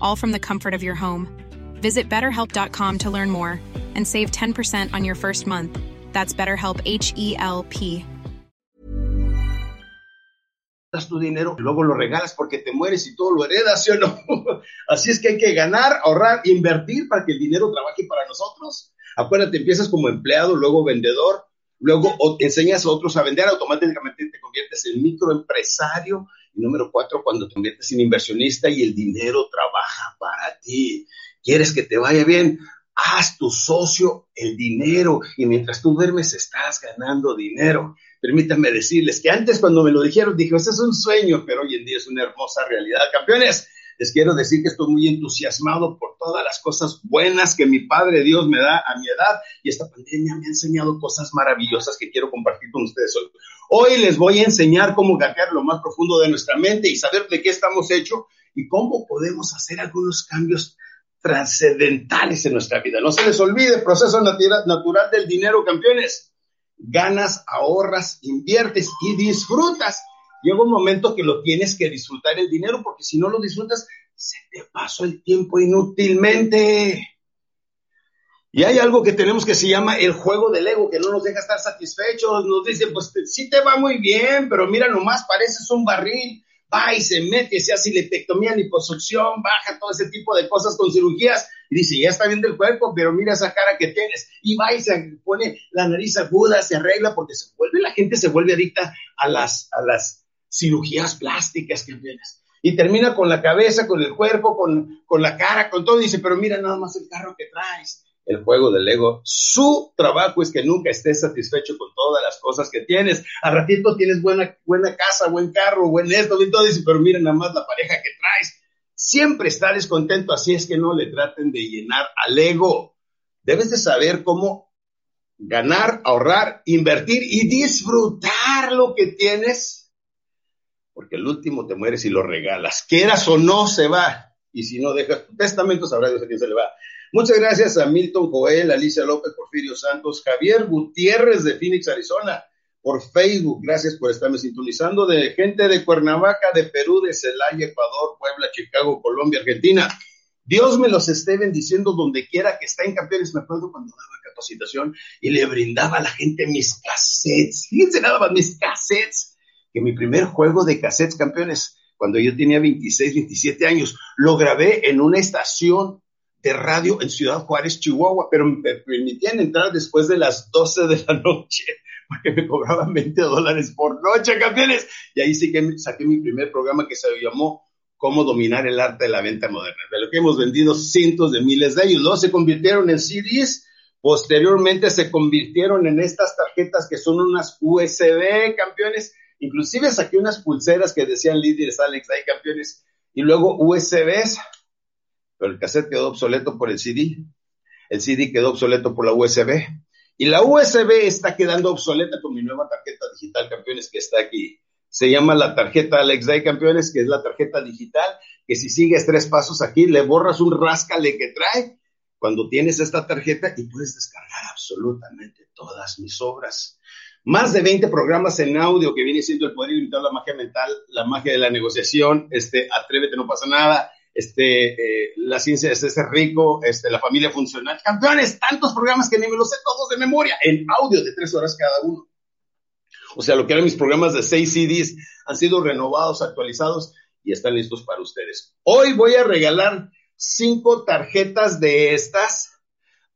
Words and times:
all 0.00 0.16
from 0.16 0.32
the 0.32 0.38
comfort 0.38 0.72
of 0.72 0.82
your 0.82 0.94
home. 0.94 1.26
Visit 1.74 2.08
betterhelp.com 2.08 2.98
to 2.98 3.10
learn 3.10 3.30
more 3.30 3.60
and 3.96 4.06
save 4.06 4.30
10% 4.30 4.94
on 4.94 5.04
your 5.04 5.16
first 5.16 5.46
month. 5.46 5.76
That's 6.12 6.32
BetterHelp 6.32 6.80
H 6.84 7.12
E 7.16 7.36
L 7.36 7.64
P. 7.68 8.06
das 10.92 11.08
tu 11.08 11.18
dinero 11.18 11.56
luego 11.58 11.82
lo 11.82 11.94
regalas 11.94 12.34
porque 12.34 12.58
te 12.58 12.72
mueres 12.72 13.06
y 13.06 13.14
todo 13.14 13.32
lo 13.32 13.44
heredas, 13.44 13.84
¿sí 13.84 13.92
o 13.92 13.96
no? 13.96 14.18
Así 14.88 15.10
es 15.10 15.20
que 15.20 15.28
hay 15.28 15.38
que 15.38 15.54
ganar, 15.54 16.00
ahorrar, 16.02 16.40
invertir 16.44 17.08
para 17.08 17.24
que 17.24 17.32
el 17.32 17.38
dinero 17.38 17.70
trabaje 17.72 18.04
para 18.08 18.26
nosotros. 18.26 18.92
Acuérdate, 19.16 19.58
empiezas 19.58 19.88
como 19.88 20.08
empleado, 20.08 20.56
luego 20.56 20.84
vendedor, 20.84 21.44
luego 21.78 22.16
enseñas 22.40 22.84
a 22.84 22.90
otros 22.90 23.16
a 23.16 23.22
vender, 23.22 23.46
automáticamente 23.46 24.30
te 24.30 24.40
conviertes 24.40 24.86
en 24.86 25.02
microempresario. 25.02 26.26
Número 26.60 26.90
cuatro, 26.90 27.22
cuando 27.22 27.48
te 27.48 27.54
conviertes 27.54 27.90
en 27.92 28.00
inversionista 28.00 28.68
y 28.68 28.82
el 28.82 28.94
dinero 28.94 29.48
trabaja 29.50 30.16
para 30.18 30.58
ti. 30.60 31.06
¿Quieres 31.42 31.72
que 31.72 31.82
te 31.82 31.98
vaya 31.98 32.24
bien? 32.24 32.58
Haz 32.94 33.38
tu 33.38 33.50
socio 33.50 34.28
el 34.34 34.56
dinero 34.56 35.20
y 35.36 35.46
mientras 35.46 35.80
tú 35.80 35.94
duermes 35.94 36.34
estás 36.34 36.80
ganando 36.80 37.34
dinero. 37.34 37.96
Permítanme 38.20 38.70
decirles 38.70 39.20
que 39.20 39.30
antes 39.30 39.58
cuando 39.58 39.82
me 39.82 39.90
lo 39.90 40.02
dijeron 40.02 40.36
dije, 40.36 40.54
ese 40.56 40.70
es 40.70 40.80
un 40.80 40.92
sueño, 40.92 41.44
pero 41.46 41.62
hoy 41.62 41.74
en 41.76 41.84
día 41.86 41.96
es 41.96 42.06
una 42.06 42.24
hermosa 42.24 42.66
realidad. 42.68 43.00
Campeones, 43.12 43.68
les 44.00 44.12
quiero 44.12 44.32
decir 44.34 44.62
que 44.62 44.68
estoy 44.68 44.90
muy 44.90 45.06
entusiasmado 45.08 45.98
por 45.98 46.16
todas 46.18 46.42
las 46.42 46.58
cosas 46.62 47.00
buenas 47.02 47.54
que 47.54 47.66
mi 47.66 47.80
Padre 47.80 48.22
Dios 48.24 48.48
me 48.48 48.56
da 48.58 48.78
a 48.78 48.98
mi 48.98 49.06
edad 49.06 49.40
y 49.62 49.68
esta 49.68 49.90
pandemia 49.90 50.36
me 50.36 50.46
ha 50.46 50.48
enseñado 50.48 50.98
cosas 50.98 51.28
maravillosas 51.34 51.98
que 52.00 52.10
quiero 52.10 52.30
compartir 52.30 52.70
con 52.72 52.84
ustedes 52.84 53.14
hoy. 53.16 53.30
Hoy 53.68 53.98
les 54.00 54.16
voy 54.16 54.38
a 54.38 54.44
enseñar 54.44 54.94
cómo 54.94 55.18
hackear 55.18 55.52
lo 55.52 55.62
más 55.62 55.82
profundo 55.82 56.18
de 56.20 56.30
nuestra 56.30 56.56
mente 56.56 56.88
y 56.88 56.96
saber 56.96 57.28
de 57.28 57.42
qué 57.42 57.50
estamos 57.50 57.90
hechos 57.90 58.20
y 58.54 58.68
cómo 58.68 59.06
podemos 59.06 59.54
hacer 59.54 59.78
algunos 59.80 60.24
cambios 60.24 60.78
trascendentales 61.20 62.44
en 62.46 62.52
nuestra 62.54 62.80
vida. 62.80 63.00
No 63.02 63.12
se 63.12 63.26
les 63.26 63.38
olvide, 63.38 63.78
proceso 63.78 64.20
natura- 64.22 64.64
natural 64.66 65.10
del 65.10 65.28
dinero, 65.28 65.62
campeones. 65.64 66.32
Ganas, 66.78 67.44
ahorras, 67.46 68.18
inviertes 68.22 68.88
y 69.02 69.14
disfrutas. 69.16 70.02
Llega 70.42 70.62
un 70.62 70.70
momento 70.70 71.14
que 71.14 71.22
lo 71.22 71.42
tienes 71.42 71.76
que 71.76 71.90
disfrutar 71.90 72.38
el 72.38 72.48
dinero 72.50 72.82
porque 72.82 73.02
si 73.04 73.18
no 73.18 73.28
lo 73.28 73.40
disfrutas, 73.40 73.86
se 74.14 74.36
te 74.50 74.64
pasó 74.72 75.04
el 75.04 75.22
tiempo 75.22 75.58
inútilmente. 75.60 77.06
Y 78.52 78.64
hay 78.64 78.78
algo 78.78 79.02
que 79.02 79.12
tenemos 79.12 79.46
que 79.46 79.54
se 79.54 79.68
llama 79.68 79.96
el 79.98 80.12
juego 80.12 80.50
del 80.50 80.66
ego, 80.66 80.90
que 80.90 80.98
no 80.98 81.10
nos 81.12 81.22
deja 81.22 81.38
estar 81.38 81.58
satisfechos. 81.60 82.44
Nos 82.44 82.64
dice, 82.64 82.88
pues 82.88 83.12
te- 83.12 83.26
sí 83.26 83.48
te 83.48 83.60
va 83.60 83.76
muy 83.76 83.98
bien, 83.98 84.48
pero 84.48 84.66
mira 84.66 84.88
nomás, 84.88 85.24
pareces 85.28 85.70
un 85.70 85.84
barril. 85.84 86.44
Va 86.72 86.94
y 86.94 87.00
se 87.00 87.22
mete, 87.22 87.58
se 87.58 87.72
hace 87.72 87.90
lepectomía, 87.90 88.54
liposucción, 88.54 89.42
baja 89.42 89.76
todo 89.80 89.90
ese 89.90 90.08
tipo 90.08 90.36
de 90.36 90.48
cosas 90.48 90.76
con 90.76 90.92
cirugías. 90.92 91.48
Y 91.68 91.76
dice, 91.76 91.98
ya 91.98 92.10
está 92.10 92.26
bien 92.28 92.40
del 92.40 92.56
cuerpo, 92.56 92.92
pero 92.94 93.12
mira 93.12 93.32
esa 93.34 93.52
cara 93.52 93.76
que 93.78 93.88
tienes. 93.88 94.28
Y 94.42 94.56
va 94.56 94.72
y 94.72 94.80
se 94.80 95.18
pone 95.24 95.60
la 95.72 95.88
nariz 95.88 96.16
aguda, 96.16 96.62
se 96.62 96.76
arregla, 96.76 97.14
porque 97.14 97.34
se 97.34 97.54
vuelve, 97.56 97.80
la 97.80 97.92
gente 97.92 98.16
se 98.16 98.28
vuelve 98.28 98.54
adicta 98.54 98.94
a 99.16 99.28
las, 99.28 99.68
a 99.72 99.82
las 99.82 100.19
cirugías 100.50 101.14
plásticas 101.14 101.84
que 101.84 101.94
tienes. 101.94 102.42
Y 102.62 102.76
termina 102.76 103.14
con 103.14 103.28
la 103.28 103.40
cabeza, 103.40 103.86
con 103.86 104.02
el 104.02 104.14
cuerpo, 104.14 104.56
con, 104.56 105.02
con 105.06 105.22
la 105.22 105.36
cara, 105.36 105.70
con 105.70 105.84
todo. 105.84 105.98
Y 106.00 106.04
dice, 106.04 106.18
pero 106.18 106.36
mira 106.36 106.60
nada 106.60 106.76
más 106.76 106.94
el 106.96 107.08
carro 107.08 107.34
que 107.38 107.46
traes 107.46 108.04
el 108.30 108.44
juego 108.44 108.70
del 108.70 108.88
ego. 108.88 109.20
Su 109.24 109.92
trabajo 109.96 110.42
es 110.42 110.52
que 110.52 110.62
nunca 110.62 110.90
estés 110.90 111.20
satisfecho 111.20 111.76
con 111.76 111.88
todas 111.94 112.22
las 112.22 112.38
cosas 112.40 112.70
que 112.70 112.82
tienes. 112.82 113.24
Al 113.42 113.54
ratito 113.54 113.96
tienes 113.96 114.22
buena, 114.22 114.56
buena 114.64 114.94
casa, 114.94 115.28
buen 115.28 115.52
carro, 115.52 115.88
buen 115.88 116.10
esto, 116.12 116.40
y 116.40 116.50
todo, 116.50 116.64
dice, 116.64 116.82
pero 116.84 117.00
mira 117.00 117.18
nada 117.18 117.36
más 117.36 117.54
la 117.54 117.66
pareja 117.66 117.96
que 117.96 118.10
traes. 118.20 118.60
Siempre 118.94 119.48
está 119.48 119.72
descontento, 119.72 120.32
así 120.32 120.54
es 120.54 120.66
que 120.66 120.78
no 120.78 120.94
le 120.94 121.06
traten 121.06 121.50
de 121.50 121.60
llenar 121.60 122.06
al 122.14 122.38
ego. 122.38 122.96
Debes 123.42 123.70
de 123.70 123.78
saber 123.78 124.22
cómo 124.22 124.72
ganar, 125.38 126.02
ahorrar, 126.04 126.62
invertir 126.66 127.22
y 127.24 127.48
disfrutar 127.48 128.72
lo 128.72 128.94
que 128.94 129.08
tienes, 129.08 129.79
porque 131.00 131.16
el 131.16 131.26
último 131.26 131.66
te 131.66 131.74
mueres 131.76 132.04
y 132.04 132.10
lo 132.10 132.22
regalas. 132.22 132.84
Quieras 132.86 133.26
o 133.26 133.38
no, 133.38 133.66
se 133.66 133.88
va. 133.88 134.34
Y 134.52 134.64
si 134.64 134.80
no 134.80 134.92
dejas 134.92 135.26
tu 135.26 135.34
testamento, 135.34 135.86
sabrá 135.86 136.10
Dios 136.10 136.22
a 136.22 136.26
quién 136.26 136.38
se 136.38 136.46
le 136.46 136.52
va. 136.52 136.68
Muchas 137.10 137.38
gracias 137.38 137.78
a 137.78 137.86
Milton 137.86 138.30
Joel, 138.30 138.70
Alicia 138.70 139.06
López, 139.06 139.32
Porfirio 139.34 139.74
Santos, 139.74 140.22
Javier 140.22 140.66
Gutiérrez 140.66 141.42
de 141.42 141.54
Phoenix, 141.54 141.88
Arizona, 141.88 142.44
por 142.82 143.00
Facebook. 143.00 143.60
Gracias 143.62 143.96
por 143.96 144.10
estarme 144.10 144.36
sintonizando. 144.36 145.06
De 145.06 145.30
gente 145.30 145.68
de 145.68 145.86
Cuernavaca, 145.86 146.48
de 146.52 146.64
Perú, 146.64 147.00
de 147.00 147.14
Celaya, 147.14 147.68
Ecuador, 147.68 148.18
Puebla, 148.18 148.48
Chicago, 148.52 149.00
Colombia, 149.00 149.40
Argentina. 149.40 149.88
Dios 150.44 150.78
me 150.78 150.88
los 150.90 151.08
esté 151.08 151.38
bendiciendo 151.38 151.94
donde 151.94 152.28
quiera 152.28 152.58
que 152.58 152.66
estén 152.66 152.94
campeones. 152.94 153.34
Me 153.34 153.40
acuerdo 153.40 153.72
cuando 153.72 153.96
daba 153.96 154.20
capacitación 154.28 154.94
y 155.22 155.30
le 155.30 155.46
brindaba 155.46 155.96
a 155.96 156.02
la 156.02 156.10
gente 156.10 156.46
mis 156.46 156.78
cassettes. 156.82 157.68
Fíjense 157.70 158.02
nada 158.02 158.18
más, 158.18 158.32
mis 158.32 158.58
cassettes. 158.58 159.38
Que 159.72 159.80
mi 159.80 159.92
primer 159.92 160.24
juego 160.24 160.64
de 160.64 160.80
cassettes, 160.80 161.16
campeones, 161.16 161.78
cuando 161.96 162.18
yo 162.18 162.34
tenía 162.36 162.60
26, 162.60 163.14
27 163.14 163.66
años, 163.66 163.96
lo 164.16 164.36
grabé 164.36 164.88
en 164.88 165.00
una 165.00 165.18
estación 165.18 166.00
de 166.42 166.52
radio 166.52 167.00
en 167.02 167.10
Ciudad 167.10 167.40
Juárez, 167.40 167.80
Chihuahua, 167.80 168.28
pero 168.30 168.46
me 168.46 168.76
permitían 168.76 169.40
entrar 169.40 169.72
después 169.72 170.08
de 170.08 170.16
las 170.16 170.50
12 170.50 170.86
de 170.86 171.04
la 171.06 171.14
noche, 171.14 171.64
porque 172.08 172.32
me 172.32 172.48
cobraban 172.48 172.94
20 172.94 173.20
dólares 173.20 173.74
por 173.76 174.02
noche, 174.02 174.38
campeones. 174.38 174.88
Y 175.14 175.20
ahí 175.20 175.34
sí 175.34 175.52
que 175.52 175.78
saqué 175.78 176.04
mi 176.04 176.20
primer 176.20 176.50
programa 176.50 176.88
que 176.88 176.96
se 176.96 177.08
llamó 177.20 177.62
Cómo 177.96 178.24
dominar 178.24 178.66
el 178.66 178.80
arte 178.80 179.04
de 179.04 179.10
la 179.10 179.20
venta 179.20 179.50
moderna, 179.50 179.82
de 179.90 180.00
lo 180.00 180.10
que 180.10 180.16
hemos 180.18 180.38
vendido 180.38 180.74
cientos 180.74 181.32
de 181.32 181.42
miles 181.42 181.74
de 181.74 181.84
ellos. 181.84 182.00
Luego 182.00 182.16
se 182.16 182.30
convirtieron 182.30 182.88
en 182.88 182.98
CDs, 182.98 183.66
posteriormente 184.00 184.88
se 184.88 185.10
convirtieron 185.10 185.86
en 185.86 186.00
estas 186.00 186.34
tarjetas 186.34 186.88
que 186.88 186.96
son 186.96 187.20
unas 187.20 187.58
USB, 187.60 188.56
campeones. 188.56 189.14
Inclusive 189.40 189.90
saqué 189.90 190.18
unas 190.18 190.42
pulseras 190.42 190.92
que 190.92 191.06
decían 191.06 191.40
líderes 191.40 191.80
Alex, 191.80 192.08
hay 192.10 192.24
campeones, 192.24 192.84
y 193.12 193.22
luego 193.22 193.56
USBs, 193.58 194.38
pero 195.38 195.52
el 195.52 195.58
cassette 195.58 195.88
quedó 195.88 196.08
obsoleto 196.08 196.56
por 196.58 196.70
el 196.70 196.78
CD, 196.78 197.24
el 197.88 198.00
CD 198.00 198.30
quedó 198.30 198.50
obsoleto 198.50 198.94
por 198.94 199.06
la 199.06 199.12
USB, 199.12 199.66
y 200.18 200.26
la 200.26 200.42
USB 200.42 200.90
está 201.06 201.34
quedando 201.34 201.70
obsoleta 201.70 202.20
con 202.20 202.34
mi 202.34 202.42
nueva 202.42 202.68
tarjeta 202.68 203.06
digital, 203.14 203.48
campeones, 203.48 203.88
que 203.90 203.96
está 203.96 204.20
aquí. 204.20 204.60
Se 204.90 205.08
llama 205.08 205.34
la 205.34 205.54
tarjeta 205.54 205.98
Alex 205.98 206.26
Day, 206.26 206.44
campeones, 206.44 206.92
que 206.92 207.00
es 207.00 207.06
la 207.06 207.22
tarjeta 207.22 207.62
digital, 207.62 208.04
que 208.46 208.54
si 208.54 208.68
sigues 208.68 209.06
tres 209.06 209.28
pasos 209.28 209.62
aquí, 209.62 209.86
le 209.86 210.02
borras 210.02 210.42
un 210.42 210.60
ráscale 210.60 211.16
que 211.16 211.32
trae 211.32 211.78
cuando 212.18 212.50
tienes 212.50 212.80
esta 212.80 213.06
tarjeta 213.06 213.54
y 213.56 213.62
puedes 213.62 213.94
descargar 213.94 214.50
absolutamente 214.50 215.48
todas 215.54 215.98
mis 216.00 216.20
obras. 216.20 216.78
Más 217.24 217.52
de 217.52 217.60
20 217.60 217.88
programas 217.88 218.38
en 218.40 218.56
audio 218.56 218.94
que 218.94 219.04
viene 219.04 219.22
siendo 219.22 219.46
el 219.46 219.54
poder 219.54 219.72
ilimitado, 219.72 220.04
la 220.04 220.12
magia 220.12 220.34
mental, 220.34 220.70
la 220.88 221.04
magia 221.04 221.32
de 221.32 221.38
la 221.38 221.50
negociación, 221.50 222.28
este, 222.30 222.68
atrévete, 222.70 223.16
no 223.16 223.26
pasa 223.26 223.46
nada, 223.46 223.90
este, 224.14 224.72
eh, 224.72 225.12
la 225.16 225.38
ciencia 225.38 225.70
es 225.70 225.80
ser 225.80 226.06
rico, 226.10 226.60
este, 226.64 226.90
la 226.90 226.98
familia 226.98 227.30
funcional, 227.30 227.78
campeones, 227.84 228.38
tantos 228.40 228.72
programas 228.72 229.08
que 229.08 229.18
ni 229.18 229.28
me 229.28 229.36
los 229.36 229.50
sé 229.50 229.56
todos 229.64 229.88
de 229.90 229.98
memoria, 229.98 230.36
en 230.42 230.66
audio 230.80 231.02
de 231.02 231.12
tres 231.14 231.34
horas 231.34 231.56
cada 231.58 231.80
uno. 231.82 232.08
O 233.16 233.22
sea, 233.22 233.36
lo 233.36 233.46
que 233.46 233.52
eran 233.52 233.64
mis 233.64 233.76
programas 233.76 234.14
de 234.14 234.22
seis 234.22 234.52
CDs 234.52 234.96
han 235.26 235.36
sido 235.36 235.62
renovados, 235.62 236.22
actualizados 236.22 236.94
y 237.22 237.32
están 237.32 237.54
listos 237.54 237.82
para 237.82 238.00
ustedes. 238.00 238.54
Hoy 238.62 238.94
voy 238.94 239.14
a 239.14 239.24
regalar 239.24 239.90
cinco 240.16 240.84
tarjetas 240.84 241.60
de 241.60 241.94
estas 241.94 242.50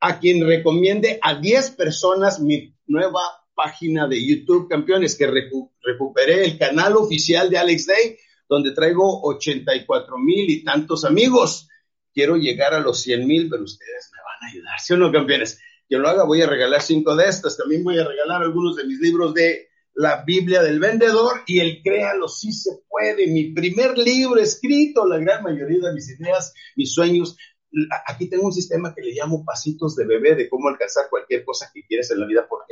a 0.00 0.18
quien 0.18 0.46
recomiende 0.46 1.18
a 1.22 1.36
10 1.36 1.70
personas 1.72 2.40
mi 2.40 2.74
nueva 2.86 3.20
página 3.54 4.06
de 4.08 4.24
YouTube, 4.24 4.68
campeones, 4.68 5.16
que 5.16 5.26
recuperé 5.26 6.44
el 6.44 6.58
canal 6.58 6.96
oficial 6.96 7.50
de 7.50 7.58
Alex 7.58 7.86
Day, 7.86 8.16
donde 8.48 8.72
traigo 8.72 9.22
84 9.22 10.18
mil 10.18 10.50
y 10.50 10.64
tantos 10.64 11.04
amigos. 11.04 11.68
Quiero 12.12 12.36
llegar 12.36 12.74
a 12.74 12.80
los 12.80 13.00
100 13.02 13.26
mil, 13.26 13.48
pero 13.48 13.64
ustedes 13.64 14.10
me 14.12 14.18
van 14.18 14.42
a 14.42 14.52
ayudar, 14.52 14.80
¿sí 14.80 14.92
o 14.92 14.96
no, 14.96 15.10
campeones? 15.10 15.58
Que 15.88 15.96
lo 15.96 16.08
haga, 16.08 16.24
voy 16.24 16.42
a 16.42 16.46
regalar 16.46 16.82
cinco 16.82 17.16
de 17.16 17.28
estas. 17.28 17.56
También 17.56 17.82
voy 17.84 17.98
a 17.98 18.04
regalar 18.04 18.42
algunos 18.42 18.76
de 18.76 18.84
mis 18.84 19.00
libros 19.00 19.34
de 19.34 19.68
la 19.94 20.24
Biblia 20.24 20.62
del 20.62 20.80
vendedor 20.80 21.42
y 21.46 21.60
el 21.60 21.80
Créalo 21.82 22.28
sí 22.28 22.52
se 22.52 22.82
puede, 22.88 23.28
mi 23.28 23.52
primer 23.52 23.96
libro 23.96 24.40
escrito, 24.40 25.06
la 25.06 25.18
gran 25.18 25.42
mayoría 25.42 25.88
de 25.88 25.94
mis 25.94 26.10
ideas, 26.10 26.52
mis 26.74 26.92
sueños, 26.92 27.36
aquí 28.06 28.28
tengo 28.28 28.46
un 28.46 28.52
sistema 28.52 28.94
que 28.94 29.02
le 29.02 29.12
llamo 29.12 29.44
pasitos 29.44 29.96
de 29.96 30.06
bebé 30.06 30.34
de 30.34 30.48
cómo 30.48 30.68
alcanzar 30.68 31.08
cualquier 31.08 31.44
cosa 31.44 31.70
que 31.72 31.84
quieres 31.84 32.10
en 32.10 32.20
la 32.20 32.26
vida. 32.26 32.46
¿Por 32.48 32.64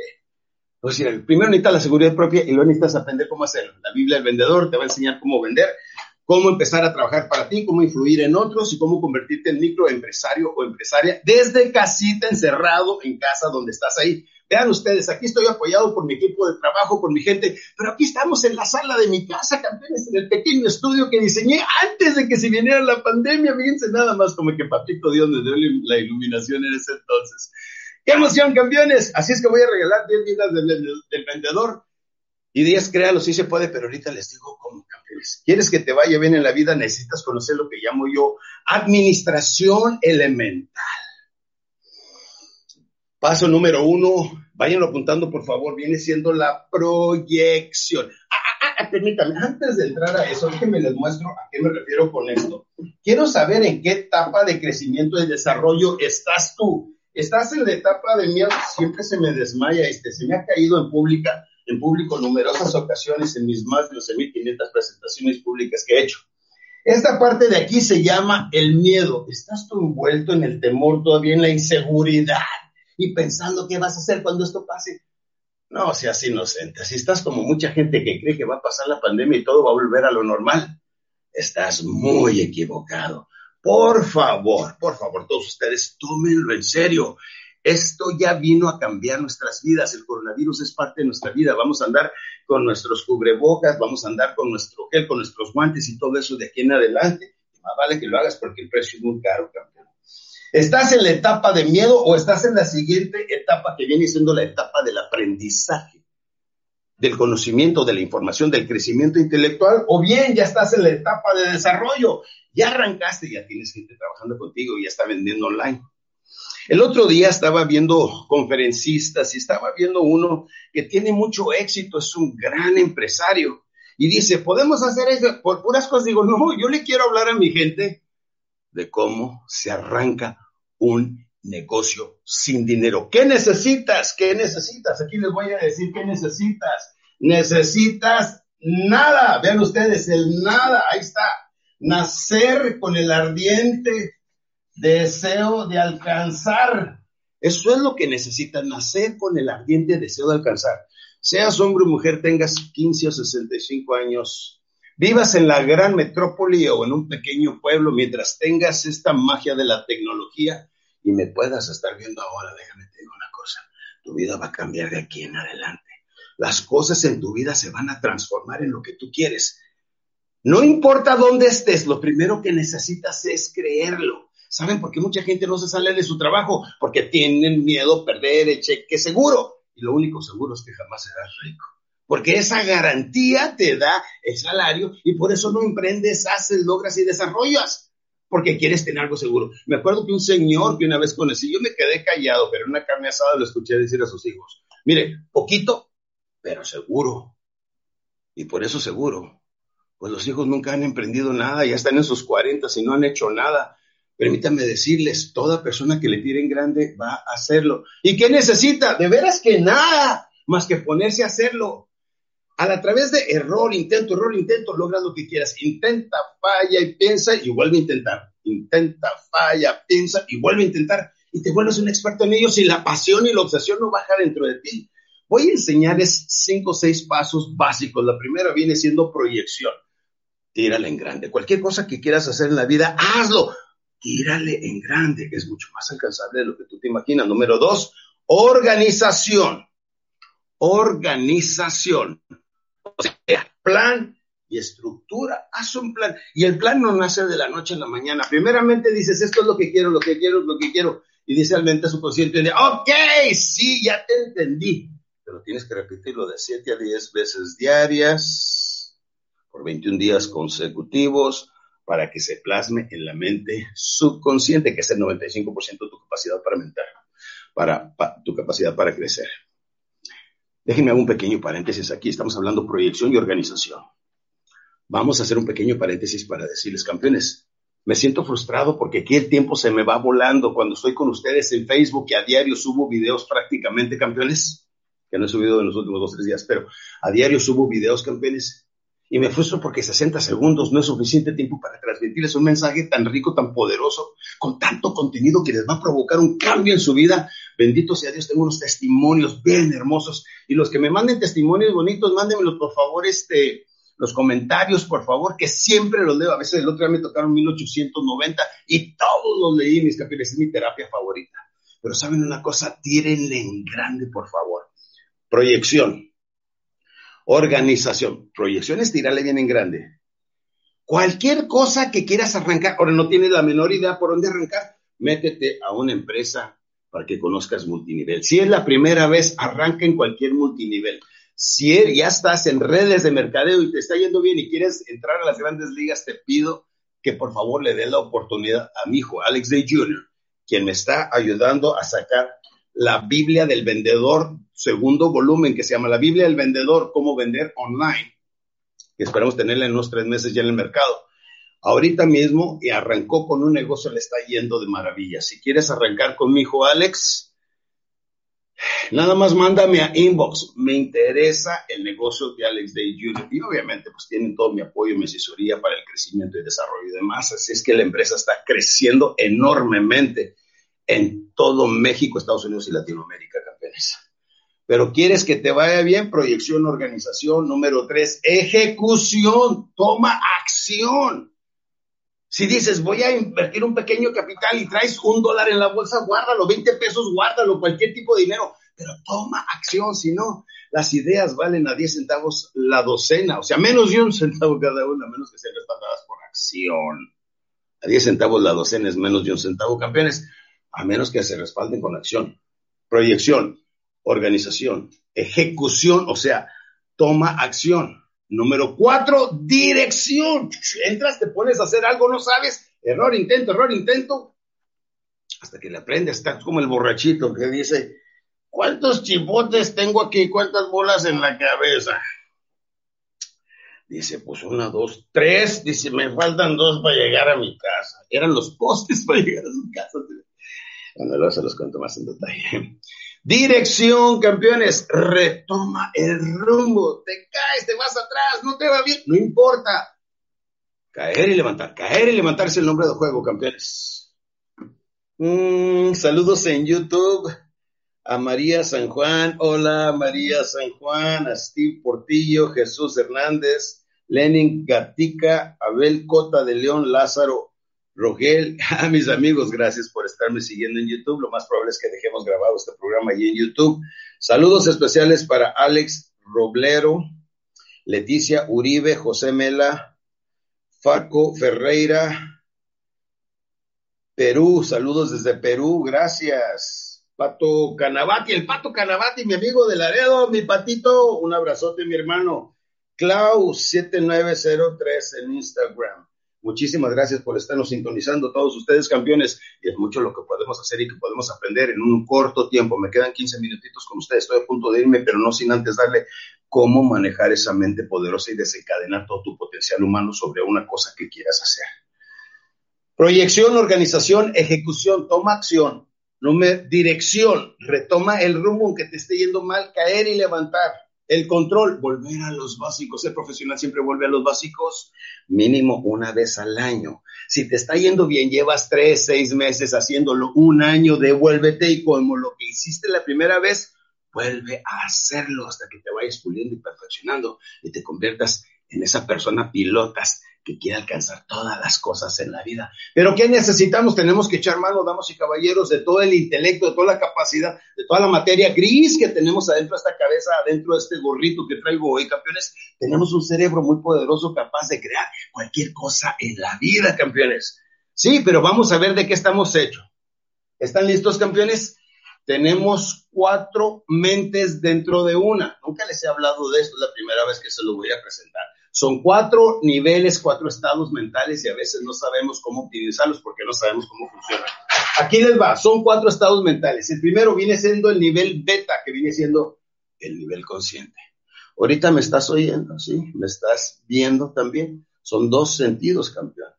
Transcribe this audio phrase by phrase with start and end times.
[0.91, 1.03] qué?
[1.03, 3.73] Pues primero necesitas la seguridad propia y luego necesitas aprender cómo hacerlo.
[3.83, 5.67] La Biblia del vendedor te va a enseñar cómo vender,
[6.25, 10.51] cómo empezar a trabajar para ti, cómo influir en otros y cómo convertirte en microempresario
[10.55, 14.25] o empresaria desde casita, encerrado en casa donde estás ahí.
[14.49, 18.03] Vean ustedes, aquí estoy apoyado por mi equipo de trabajo, por mi gente, pero aquí
[18.03, 22.15] estamos en la sala de mi casa, campeones, en el pequeño estudio que diseñé antes
[22.15, 23.55] de que se viniera la pandemia.
[23.55, 27.51] Fíjense nada más como que papito Dios me dio la iluminación en ese entonces.
[28.05, 29.11] ¡Qué emoción, campeones!
[29.15, 31.83] Así es que voy a regalar 10 vidas del, vendedor
[32.51, 35.41] y 10 créalo, sí se puede, pero ahorita les digo cómo, campeones.
[35.45, 36.75] ¿Quieres que te vaya bien en la vida?
[36.75, 38.35] Necesitas conocer lo que llamo yo
[38.65, 40.83] administración elemental.
[43.19, 48.11] Paso número uno, váyanlo apuntando por favor, viene siendo la proyección.
[48.29, 51.69] Ah, ah, ah, permítame, antes de entrar a eso, déjenme les muestro a qué me
[51.69, 52.67] refiero con esto.
[53.01, 56.93] Quiero saber en qué etapa de crecimiento y desarrollo estás tú.
[57.13, 60.83] Estás en la etapa de miedo, siempre se me desmaya, este, se me ha caído
[60.83, 66.03] en pública, en público numerosas ocasiones en mis más de 12.500 presentaciones públicas que he
[66.03, 66.19] hecho.
[66.83, 69.25] Esta parte de aquí se llama el miedo.
[69.29, 72.41] Estás tú envuelto en el temor, todavía en la inseguridad
[72.97, 75.01] y pensando qué vas a hacer cuando esto pase.
[75.69, 76.83] No seas inocente.
[76.83, 79.63] Si estás como mucha gente que cree que va a pasar la pandemia y todo
[79.63, 80.79] va a volver a lo normal,
[81.31, 83.29] estás muy equivocado.
[83.63, 87.15] Por favor, por favor, todos ustedes tómenlo en serio.
[87.63, 89.93] Esto ya vino a cambiar nuestras vidas.
[89.93, 91.55] El coronavirus es parte de nuestra vida.
[91.55, 92.11] Vamos a andar
[92.45, 96.35] con nuestros cubrebocas, vamos a andar con nuestro gel, con nuestros guantes y todo eso
[96.35, 97.35] de aquí en adelante.
[97.61, 99.87] Más vale que lo hagas porque el precio es muy caro, campeón.
[100.51, 104.33] ¿Estás en la etapa de miedo o estás en la siguiente etapa que viene siendo
[104.33, 106.03] la etapa del aprendizaje,
[106.97, 109.85] del conocimiento, de la información, del crecimiento intelectual?
[109.87, 114.37] O bien ya estás en la etapa de desarrollo ya arrancaste, ya tienes gente trabajando
[114.37, 115.81] contigo, ya está vendiendo online.
[116.67, 122.15] El otro día estaba viendo conferencistas y estaba viendo uno que tiene mucho éxito, es
[122.15, 123.65] un gran empresario.
[123.97, 126.05] Y dice, podemos hacer eso por puras cosas.
[126.05, 128.03] Digo, no, yo le quiero hablar a mi gente
[128.71, 130.37] de cómo se arranca
[130.77, 133.09] un negocio sin dinero.
[133.11, 134.15] ¿Qué necesitas?
[134.17, 135.01] ¿Qué necesitas?
[135.01, 136.95] Aquí les voy a decir qué necesitas.
[137.19, 139.39] Necesitas nada.
[139.41, 140.85] Vean ustedes, el nada.
[140.91, 141.21] Ahí está
[141.83, 144.15] nacer con el ardiente
[144.73, 147.01] deseo de alcanzar.
[147.41, 150.79] Eso es lo que necesitas, nacer con el ardiente deseo de alcanzar.
[151.19, 154.61] Seas hombre o mujer, tengas 15 o 65 años,
[154.95, 159.65] vivas en la gran metrópoli o en un pequeño pueblo, mientras tengas esta magia de
[159.65, 160.69] la tecnología
[161.03, 163.59] y me puedas estar viendo ahora, déjame te digo una cosa,
[164.03, 165.83] tu vida va a cambiar de aquí en adelante.
[166.37, 169.59] Las cosas en tu vida se van a transformar en lo que tú quieres.
[170.45, 174.29] No importa dónde estés, lo primero que necesitas es creerlo.
[174.49, 176.65] ¿Saben por qué mucha gente no se sale de su trabajo?
[176.81, 179.63] Porque tienen miedo perder el cheque seguro.
[179.73, 181.65] Y lo único seguro es que jamás serás rico.
[182.05, 187.05] Porque esa garantía te da el salario y por eso no emprendes, haces, logras y
[187.05, 187.93] desarrollas.
[188.27, 189.49] Porque quieres tener algo seguro.
[189.65, 192.71] Me acuerdo que un señor que una vez conocí, yo me quedé callado, pero en
[192.71, 195.89] una carne asada lo escuché decir a sus hijos, mire, poquito,
[196.41, 197.37] pero seguro.
[198.35, 199.42] Y por eso seguro
[200.03, 203.05] pues los hijos nunca han emprendido nada, ya están en sus cuarentas y no han
[203.05, 203.77] hecho nada.
[204.17, 207.85] Permítanme decirles, toda persona que le tiren grande va a hacerlo.
[208.01, 208.95] ¿Y qué necesita?
[208.95, 211.89] De veras que nada, más que ponerse a hacerlo.
[212.57, 215.55] A, través de error, intento, error, intento, logras lo que quieras.
[215.61, 218.23] Intenta, falla y piensa y vuelve a intentar.
[218.43, 221.13] Intenta, falla, piensa y vuelve a intentar.
[221.31, 224.17] Y te vuelves un experto en ello si la pasión y la obsesión no bajan
[224.19, 224.91] dentro de ti.
[225.29, 228.03] Voy a enseñarles cinco o seis pasos básicos.
[228.03, 229.71] La primera viene siendo proyección
[230.53, 231.31] tírale en grande.
[231.31, 233.53] Cualquier cosa que quieras hacer en la vida, hazlo.
[233.99, 237.27] Tírale en grande, es mucho más alcanzable de lo que tú te imaginas.
[237.27, 237.93] Número dos,
[238.27, 239.65] organización.
[240.59, 242.21] organización.
[242.83, 244.17] O sea, plan
[244.47, 245.47] y estructura.
[245.51, 246.15] Haz un plan.
[246.33, 248.25] Y el plan no nace de la noche a la mañana.
[248.29, 251.03] Primeramente dices, esto es lo que quiero, lo que quiero, lo que quiero.
[251.25, 252.89] Y dice al mente subconsciente, ok,
[253.33, 254.89] sí, ya te entendí.
[255.23, 258.62] Pero tienes que repetirlo de 7 a 10 veces diarias,
[259.53, 261.51] por 21 días consecutivos,
[261.85, 266.41] para que se plasme en la mente subconsciente, que es el 95% de tu capacidad
[266.43, 266.85] para mental,
[267.53, 267.93] para,
[268.25, 269.27] tu capacidad para crecer.
[270.65, 272.09] Déjenme hacer un pequeño paréntesis aquí.
[272.09, 273.79] Estamos hablando proyección y organización.
[274.87, 277.47] Vamos a hacer un pequeño paréntesis para decirles, campeones,
[277.85, 281.51] me siento frustrado porque aquí el tiempo se me va volando cuando estoy con ustedes
[281.51, 284.67] en Facebook y a diario subo videos prácticamente campeones,
[285.11, 286.65] que no he subido en los últimos dos o tres días, pero
[287.03, 288.62] a diario subo videos campeones
[289.13, 293.05] y me frustro porque 60 segundos no es suficiente tiempo para transmitirles un mensaje tan
[293.05, 296.95] rico, tan poderoso, con tanto contenido que les va a provocar un cambio en su
[296.95, 297.29] vida.
[297.55, 300.25] Bendito sea Dios, tengo unos testimonios bien hermosos.
[300.47, 303.67] Y los que me manden testimonios bonitos, mándenmelos por favor, este,
[303.97, 306.31] los comentarios, por favor, que siempre los leo.
[306.31, 310.39] A veces el otro día me tocaron 1890 y todos los leí, mis capítulos, es
[310.39, 311.37] mi terapia favorita.
[311.83, 314.63] Pero saben una cosa, tírenle en grande, por favor.
[315.29, 316.12] Proyección
[317.25, 318.31] Organización.
[318.35, 319.99] Proyecciones, tirarle bien en grande.
[320.85, 325.59] Cualquier cosa que quieras arrancar, ahora no tienes la menor idea por dónde arrancar, métete
[325.65, 328.23] a una empresa para que conozcas multinivel.
[328.23, 330.99] Si es la primera vez, arranca en cualquier multinivel.
[331.35, 334.83] Si er, ya estás en redes de mercadeo y te está yendo bien y quieres
[334.87, 336.67] entrar a las grandes ligas, te pido
[337.01, 340.07] que por favor le dé la oportunidad a mi hijo, Alex Day Jr.,
[340.45, 342.29] quien me está ayudando a sacar
[342.73, 347.53] la Biblia del vendedor, segundo volumen que se llama La Biblia del vendedor, cómo vender
[347.55, 348.13] online,
[348.97, 351.03] esperamos tenerla en unos tres meses ya en el mercado.
[351.61, 355.21] Ahorita mismo y arrancó con un negocio, le está yendo de maravilla.
[355.21, 357.33] Si quieres arrancar con mi hijo Alex,
[358.91, 360.53] nada más mándame a inbox.
[360.57, 363.29] Me interesa el negocio de Alex Day Jr.
[363.31, 366.89] Y obviamente pues tienen todo mi apoyo y mi asesoría para el crecimiento y desarrollo
[366.89, 367.31] y demás.
[367.31, 370.35] Así es que la empresa está creciendo enormemente
[370.85, 374.12] en todo México, Estados Unidos y Latinoamérica, campeones.
[374.73, 377.47] Pero quieres que te vaya bien, proyección, organización.
[377.47, 379.71] Número tres, ejecución.
[379.75, 381.31] Toma acción.
[382.27, 386.03] Si dices, voy a invertir un pequeño capital y traes un dólar en la bolsa,
[386.07, 391.35] guárdalo, 20 pesos, guárdalo, cualquier tipo de dinero, pero toma acción, si no, las ideas
[391.35, 395.31] valen a 10 centavos la docena, o sea, menos de un centavo cada una, menos
[395.31, 397.13] que sean respaldadas por acción.
[397.79, 400.27] A 10 centavos la docena es menos de un centavo, campeones
[400.71, 402.41] a menos que se respalden con acción.
[402.89, 403.62] Proyección,
[404.03, 406.49] organización, ejecución, o sea,
[406.95, 408.03] toma acción.
[408.29, 410.49] Número cuatro, dirección.
[410.85, 414.35] Entras, te pones a hacer algo, no sabes, error, intento, error, intento,
[415.41, 416.17] hasta que le aprendes.
[416.17, 417.97] Estás como el borrachito que dice,
[418.49, 420.29] ¿cuántos chipotes tengo aquí?
[420.29, 422.01] ¿Cuántas bolas en la cabeza?
[423.87, 425.63] Dice, pues una, dos, tres.
[425.63, 427.97] Dice, me faltan dos para llegar a mi casa.
[428.09, 429.99] Eran los postes para llegar a su casa.
[430.93, 432.79] Cuando luego se los cuento más en detalle.
[433.23, 437.03] Dirección, campeones, retoma el rumbo.
[437.03, 439.97] Te caes, te vas atrás, no te va bien, no importa.
[440.91, 444.13] Caer y levantar, caer y levantarse el nombre del juego, campeones.
[445.17, 447.31] Mm, saludos en YouTube
[448.03, 449.37] a María San Juan.
[449.39, 456.91] Hola, María San Juan, a Steve Portillo, Jesús Hernández, Lenin Gatica, Abel Cota de León,
[456.91, 457.52] Lázaro
[457.95, 461.21] Rogel, a mis amigos, gracias por estarme siguiendo en YouTube.
[461.21, 463.81] Lo más probable es que dejemos grabado este programa allí en YouTube.
[464.19, 467.03] Saludos especiales para Alex Roblero,
[467.85, 469.97] Leticia Uribe, José Mela,
[470.81, 472.41] Faco Ferreira,
[474.15, 474.63] Perú.
[474.63, 477.05] Saludos desde Perú, gracias.
[477.15, 482.57] Pato Canavati, el Pato Canavati, mi amigo de Laredo, mi patito, un abrazote, mi hermano.
[482.97, 486.07] Clau7903 en Instagram.
[486.43, 489.39] Muchísimas gracias por estarnos sintonizando todos ustedes, campeones.
[489.61, 492.77] Y es mucho lo que podemos hacer y que podemos aprender en un corto tiempo.
[492.77, 494.25] Me quedan 15 minutitos con ustedes.
[494.25, 496.05] Estoy a punto de irme, pero no sin antes darle
[496.49, 501.07] cómo manejar esa mente poderosa y desencadenar todo tu potencial humano sobre una cosa que
[501.07, 501.65] quieras hacer.
[502.97, 505.87] Proyección, organización, ejecución, toma acción.
[506.19, 510.71] Número, dirección, retoma el rumbo aunque te esté yendo mal, caer y levantar
[511.07, 513.03] el control, volver a los básicos.
[513.05, 514.91] El profesional siempre vuelve a los básicos
[515.27, 517.03] mínimo una vez al año.
[517.27, 522.15] Si te está yendo bien, llevas tres, seis meses haciéndolo, un año, devuélvete y como
[522.15, 523.73] lo que hiciste la primera vez,
[524.13, 529.05] vuelve a hacerlo hasta que te vayas puliendo y perfeccionando y te conviertas en esa
[529.05, 532.71] persona pilotas que quiere alcanzar todas las cosas en la vida.
[532.93, 533.95] Pero ¿qué necesitamos?
[533.95, 537.55] Tenemos que echar mano, damos y caballeros, de todo el intelecto, de toda la capacidad,
[537.75, 541.47] de toda la materia gris que tenemos adentro de esta cabeza, adentro de este gorrito
[541.47, 542.53] que traigo hoy, campeones.
[542.79, 547.59] Tenemos un cerebro muy poderoso capaz de crear cualquier cosa en la vida, campeones.
[547.93, 549.83] Sí, pero vamos a ver de qué estamos hechos.
[550.59, 551.77] ¿Están listos, campeones?
[552.25, 555.57] Tenemos cuatro mentes dentro de una.
[555.65, 558.01] Nunca les he hablado de esto, es la primera vez que se lo voy a
[558.01, 558.43] presentar.
[558.75, 563.53] Son cuatro niveles, cuatro estados mentales y a veces no sabemos cómo utilizarlos porque no
[563.53, 564.47] sabemos cómo funcionan.
[564.99, 566.89] Aquí les va, son cuatro estados mentales.
[566.89, 569.59] El primero viene siendo el nivel beta, que viene siendo
[569.99, 570.99] el nivel consciente.
[571.55, 572.99] Ahorita me estás oyendo, ¿sí?
[573.13, 574.87] Me estás viendo también.
[575.03, 576.49] Son dos sentidos, campeón.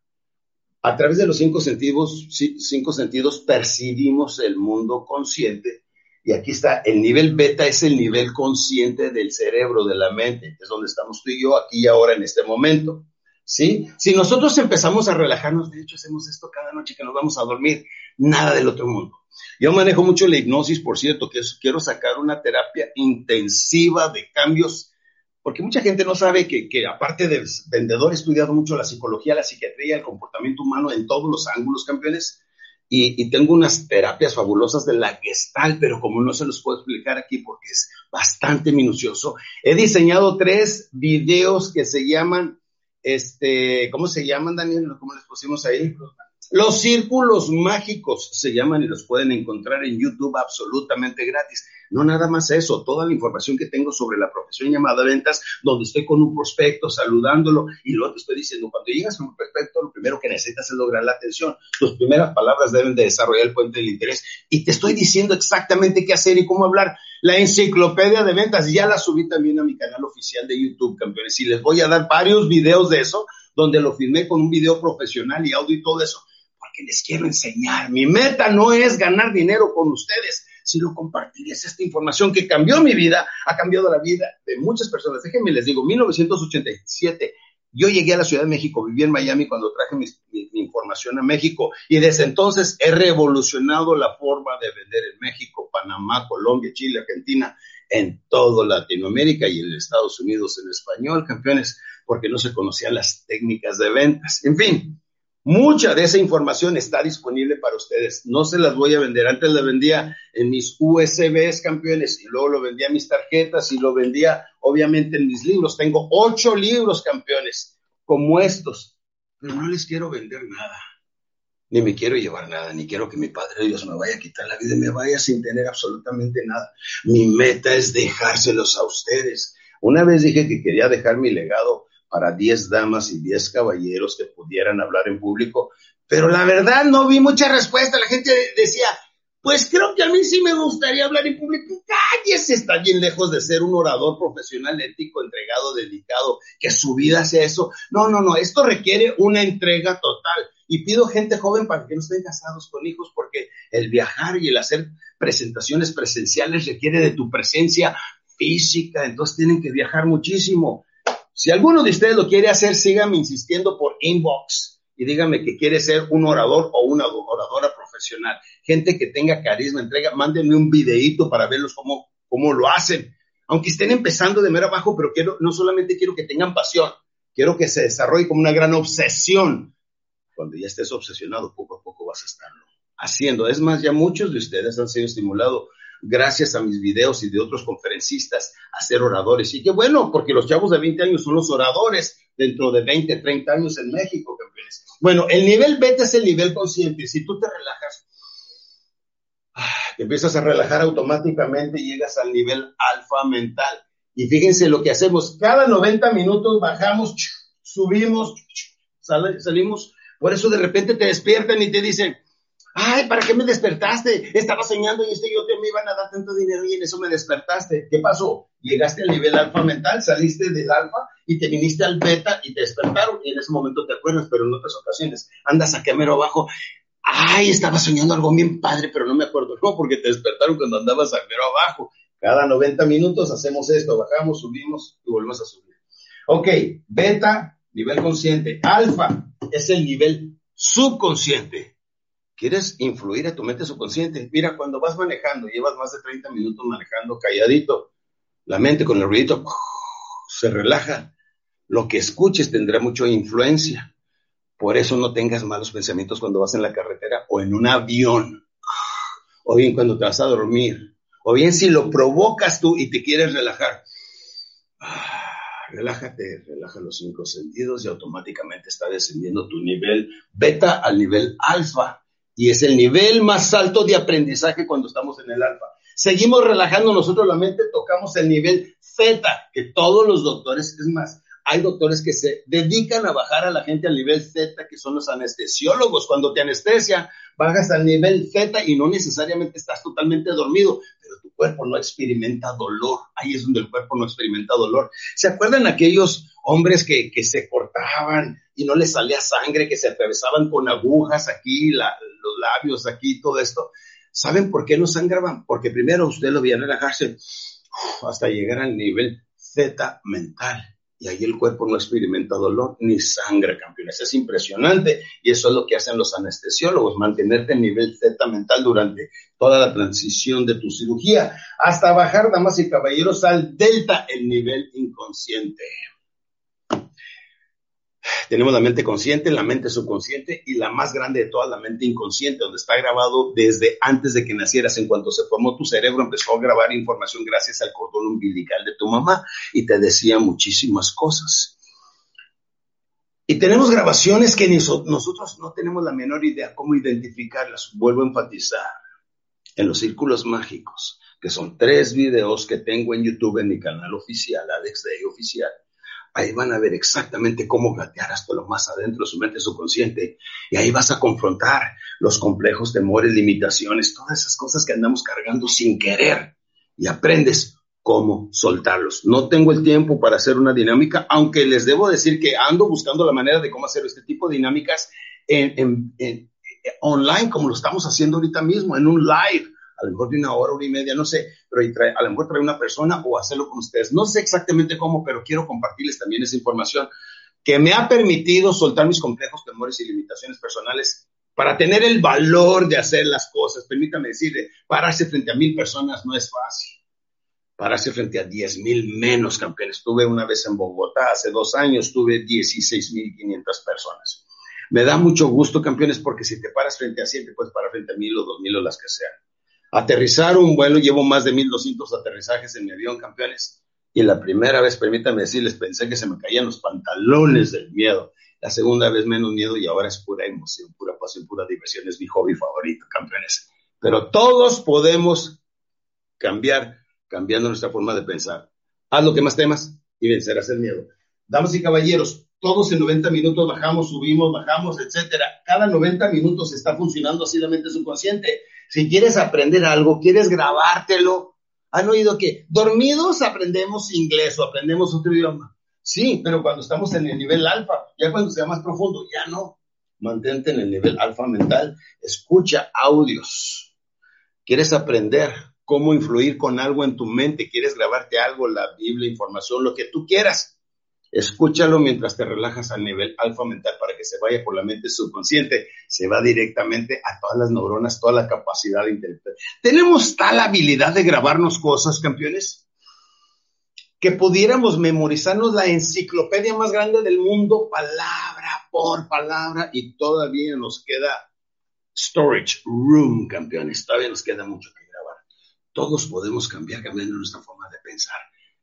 [0.83, 5.84] A través de los cinco sentidos, cinco sentidos percibimos el mundo consciente
[6.27, 10.57] y aquí está, el nivel beta es el nivel consciente del cerebro, de la mente,
[10.59, 13.05] es donde estamos tú y yo aquí y ahora en este momento.
[13.45, 13.89] ¿Sí?
[13.99, 17.43] Si nosotros empezamos a relajarnos, de hecho hacemos esto cada noche que nos vamos a
[17.43, 17.85] dormir,
[18.17, 19.15] nada del otro mundo.
[19.61, 24.93] Yo manejo mucho la hipnosis, por cierto, que quiero sacar una terapia intensiva de cambios,
[25.43, 29.35] porque mucha gente no sabe que, que aparte de vendedor, he estudiado mucho la psicología,
[29.35, 32.41] la psiquiatría, el comportamiento humano en todos los ángulos, campeones
[32.89, 37.19] y, tengo unas terapias fabulosas de la gestal, pero como no se los puedo explicar
[37.19, 42.61] aquí porque es bastante minucioso, he diseñado tres videos que se llaman,
[43.03, 44.87] este, ¿cómo se llaman, Daniel?
[45.01, 45.95] ¿Cómo les pusimos ahí?
[46.51, 51.67] Los círculos mágicos se llaman y los pueden encontrar en YouTube absolutamente gratis.
[51.91, 55.85] No nada más eso, toda la información que tengo sobre la profesión llamada ventas, donde
[55.85, 59.83] estoy con un prospecto saludándolo y luego te estoy diciendo, cuando llegas a un prospecto,
[59.83, 61.57] lo primero que necesitas es lograr la atención.
[61.79, 66.05] Tus primeras palabras deben de desarrollar el puente del interés y te estoy diciendo exactamente
[66.05, 66.97] qué hacer y cómo hablar.
[67.23, 71.39] La enciclopedia de ventas ya la subí también a mi canal oficial de YouTube, campeones,
[71.41, 74.81] y les voy a dar varios videos de eso donde lo filmé con un video
[74.81, 76.21] profesional y audio y todo eso
[76.75, 77.91] que les quiero enseñar.
[77.91, 82.95] Mi meta no es ganar dinero con ustedes, sino compartirles esta información que cambió mi
[82.95, 85.23] vida, ha cambiado la vida de muchas personas.
[85.23, 87.35] Déjenme les digo, 1987
[87.75, 90.07] yo llegué a la Ciudad de México, viví en Miami cuando traje mi,
[90.53, 96.27] información a México y desde entonces he revolucionado la forma de vender en México, Panamá,
[96.29, 97.57] Colombia, Chile, Argentina,
[97.91, 103.27] en toda Latinoamérica y en Estados Unidos en español, campeones, porque no se conocían las
[103.27, 104.45] técnicas de ventas.
[104.45, 105.03] En fin,
[105.47, 108.23] Mucha de esa información está disponible para ustedes.
[108.25, 109.27] No se las voy a vender.
[109.27, 113.79] Antes la vendía en mis USBs campeones y luego lo vendía en mis tarjetas y
[113.79, 115.77] lo vendía obviamente en mis libros.
[115.77, 118.97] Tengo ocho libros campeones como estos,
[119.39, 120.79] pero no les quiero vender nada.
[121.69, 124.49] Ni me quiero llevar nada, ni quiero que mi Padre Dios me vaya a quitar
[124.49, 126.73] la vida y me vaya sin tener absolutamente nada.
[127.05, 129.55] Mi meta es dejárselos a ustedes.
[129.83, 134.27] Una vez dije que quería dejar mi legado para 10 damas y 10 caballeros que
[134.27, 135.73] pudieran hablar en público,
[136.07, 137.99] pero la verdad no vi mucha respuesta.
[137.99, 138.87] La gente decía,
[139.43, 141.83] pues creo que a mí sí me gustaría hablar en público.
[141.85, 147.25] Cállese, está bien lejos de ser un orador profesional, ético, entregado, dedicado, que su vida
[147.25, 147.73] sea eso.
[147.91, 150.45] No, no, no, esto requiere una entrega total.
[150.69, 154.51] Y pido gente joven para que no estén casados con hijos, porque el viajar y
[154.51, 154.87] el hacer
[155.19, 157.97] presentaciones presenciales requiere de tu presencia
[158.39, 160.85] física, entonces tienen que viajar muchísimo.
[161.35, 165.81] Si alguno de ustedes lo quiere hacer, síganme insistiendo por inbox y díganme que quiere
[165.81, 168.37] ser un orador o una oradora profesional.
[168.63, 173.13] Gente que tenga carisma, entrega, mándenme un videíto para verlos cómo, cómo lo hacen.
[173.49, 176.91] Aunque estén empezando de mero abajo, pero quiero, no solamente quiero que tengan pasión,
[177.35, 179.75] quiero que se desarrolle como una gran obsesión.
[180.37, 182.65] Cuando ya estés obsesionado, poco a poco vas a estarlo
[182.97, 183.49] haciendo.
[183.49, 185.65] Es más, ya muchos de ustedes han sido estimulados
[186.07, 189.53] gracias a mis videos y de otros conferencistas, a ser oradores.
[189.55, 193.17] Y qué bueno, porque los chavos de 20 años son los oradores dentro de 20,
[193.17, 194.37] 30 años en México.
[195.01, 197.07] Bueno, el nivel beta es el nivel consciente.
[197.07, 198.07] Si tú te relajas,
[199.97, 203.79] te empiezas a relajar automáticamente y llegas al nivel alfa mental.
[204.15, 205.37] Y fíjense lo que hacemos.
[205.41, 207.15] Cada 90 minutos bajamos,
[207.63, 208.35] subimos,
[209.01, 209.95] salimos.
[210.19, 212.17] Por eso de repente te despiertan y te dicen,
[212.77, 214.37] Ay, ¿para qué me despertaste?
[214.37, 216.99] Estaba soñando y este yo te me iban a dar tanto dinero y en eso
[216.99, 217.87] me despertaste.
[217.89, 218.49] ¿Qué pasó?
[218.61, 222.63] Llegaste al nivel alfa mental, saliste del alfa y te viniste al beta y te
[222.63, 226.49] despertaron y en ese momento te acuerdas, pero en otras ocasiones andas a quemero abajo.
[227.05, 229.55] Ay, estaba soñando algo bien padre, pero no me acuerdo.
[229.63, 231.93] No, porque te despertaron cuando andabas a mero abajo.
[232.19, 235.77] Cada 90 minutos hacemos esto, bajamos, subimos y volvemos a subir.
[236.27, 236.49] Ok,
[236.89, 238.59] beta, nivel consciente.
[238.65, 241.74] Alfa es el nivel subconsciente
[242.37, 244.29] quieres influir a tu mente subconsciente.
[244.33, 247.93] Mira, cuando vas manejando, llevas más de 30 minutos manejando calladito,
[248.47, 249.45] la mente con el ruidito
[250.29, 251.15] se relaja.
[251.69, 253.95] Lo que escuches tendrá mucha influencia.
[254.59, 258.47] Por eso no tengas malos pensamientos cuando vas en la carretera o en un avión,
[259.45, 263.03] o bien cuando te vas a dormir, o bien si lo provocas tú y te
[263.03, 263.83] quieres relajar.
[264.79, 265.25] Ah,
[265.71, 272.04] relájate, relaja los cinco sentidos y automáticamente está descendiendo tu nivel beta al nivel alfa.
[272.37, 275.67] Y es el nivel más alto de aprendizaje cuando estamos en el alfa.
[275.95, 281.23] Seguimos relajando nosotros la mente, tocamos el nivel zeta, que todos los doctores, es más,
[281.45, 284.95] hay doctores que se dedican a bajar a la gente al nivel Z, que son
[284.95, 286.07] los anestesiólogos.
[286.07, 291.35] Cuando te anestesia, bajas al nivel Z y no necesariamente estás totalmente dormido, pero tu
[291.35, 293.01] cuerpo no experimenta dolor.
[293.15, 294.91] Ahí es donde el cuerpo no experimenta dolor.
[295.15, 300.49] ¿Se acuerdan aquellos hombres que, se cortaban y no les salía sangre, que se atravesaban
[300.51, 301.85] con agujas aquí, los
[302.41, 303.71] labios aquí, todo esto?
[304.11, 305.45] ¿Saben por qué no sangraban?
[305.45, 307.19] Porque primero usted lo veía relajarse
[308.09, 313.59] hasta llegar al nivel Z mental y ahí el cuerpo no experimenta dolor ni sangre,
[313.59, 314.01] campeones.
[314.01, 318.63] Es impresionante y eso es lo que hacen los anestesiólogos, mantenerte en nivel Z mental
[318.63, 324.29] durante toda la transición de tu cirugía, hasta bajar, damas y caballeros, al delta, el
[324.29, 325.65] nivel inconsciente.
[328.29, 331.85] Tenemos la mente consciente, la mente subconsciente y la más grande de todas, la mente
[331.85, 334.77] inconsciente, donde está grabado desde antes de que nacieras.
[334.79, 338.73] En cuanto se formó tu cerebro, empezó a grabar información gracias al cordón umbilical de
[338.79, 341.59] tu mamá y te decía muchísimas cosas.
[343.27, 347.71] Y tenemos grabaciones que nosotros no tenemos la menor idea cómo identificarlas.
[347.75, 348.67] Vuelvo a enfatizar
[349.57, 353.95] en los círculos mágicos, que son tres videos que tengo en YouTube en mi canal
[353.95, 355.51] oficial, Alex Day Oficial
[356.15, 360.19] ahí van a ver exactamente cómo gatear hasta lo más adentro de su mente subconsciente.
[360.51, 365.49] Y ahí vas a confrontar los complejos, temores, limitaciones, todas esas cosas que andamos cargando
[365.49, 366.37] sin querer.
[366.77, 369.05] Y aprendes cómo soltarlos.
[369.05, 373.05] No tengo el tiempo para hacer una dinámica, aunque les debo decir que ando buscando
[373.05, 374.91] la manera de cómo hacer este tipo de dinámicas
[375.27, 375.93] en,
[376.81, 380.35] online, como lo estamos haciendo ahorita mismo, en un live a lo mejor de una
[380.35, 381.63] hora, hora y media, no sé, pero
[381.97, 383.93] a lo mejor traer una persona o hacerlo con ustedes.
[383.93, 386.89] No sé exactamente cómo, pero quiero compartirles también esa información
[387.43, 392.69] que me ha permitido soltar mis complejos, temores y limitaciones personales para tener el valor
[392.69, 393.67] de hacer las cosas.
[393.69, 396.71] Permítame decirle, pararse frente a mil personas no es fácil.
[397.57, 399.79] Pararse frente a diez mil menos campeones.
[399.79, 404.25] Estuve una vez en Bogotá, hace dos años, tuve dieciséis mil quinientas personas.
[404.71, 407.93] Me da mucho gusto, campeones, porque si te paras frente a siete, puedes parar frente
[407.93, 409.13] a mil o dos mil o las que sean.
[409.77, 413.61] Aterrizar un vuelo, llevo más de 1200 aterrizajes en mi avión, campeones.
[413.93, 418.13] Y la primera vez, permítanme decirles, pensé que se me caían los pantalones del miedo.
[418.41, 421.89] La segunda vez menos miedo y ahora es pura emoción, pura pasión, pura diversión.
[421.89, 423.51] Es mi hobby favorito, campeones.
[423.81, 425.43] Pero todos podemos
[426.19, 428.49] cambiar, cambiando nuestra forma de pensar.
[428.91, 430.87] Haz lo que más temas y vencerás el miedo.
[431.27, 435.25] Damas y caballeros, todos en 90 minutos bajamos, subimos, bajamos, etcétera.
[435.47, 438.43] Cada 90 minutos está funcionando así la mente subconsciente.
[438.69, 441.37] Si quieres aprender algo, quieres grabártelo.
[441.71, 445.57] ¿Han oído que dormidos aprendemos inglés o aprendemos otro idioma?
[445.81, 449.59] Sí, pero cuando estamos en el nivel alfa, ya cuando sea más profundo, ya no.
[450.01, 453.75] Mantente en el nivel alfa mental, escucha audios.
[454.45, 455.33] ¿Quieres aprender
[455.65, 457.49] cómo influir con algo en tu mente?
[457.49, 460.54] ¿Quieres grabarte algo, la Biblia, información, lo que tú quieras?
[461.15, 464.89] Escúchalo mientras te relajas al nivel alfa mental para que se vaya por la mente
[464.89, 469.35] subconsciente, se va directamente a todas las neuronas, toda la capacidad de interpretar.
[469.63, 472.67] Tenemos tal habilidad de grabarnos cosas, campeones,
[474.01, 480.83] que pudiéramos memorizarnos la enciclopedia más grande del mundo, palabra por palabra, y todavía nos
[480.85, 481.31] queda
[481.97, 485.19] storage room, campeones, todavía nos queda mucho que grabar.
[485.73, 488.19] Todos podemos cambiar cambiando nuestra forma de pensar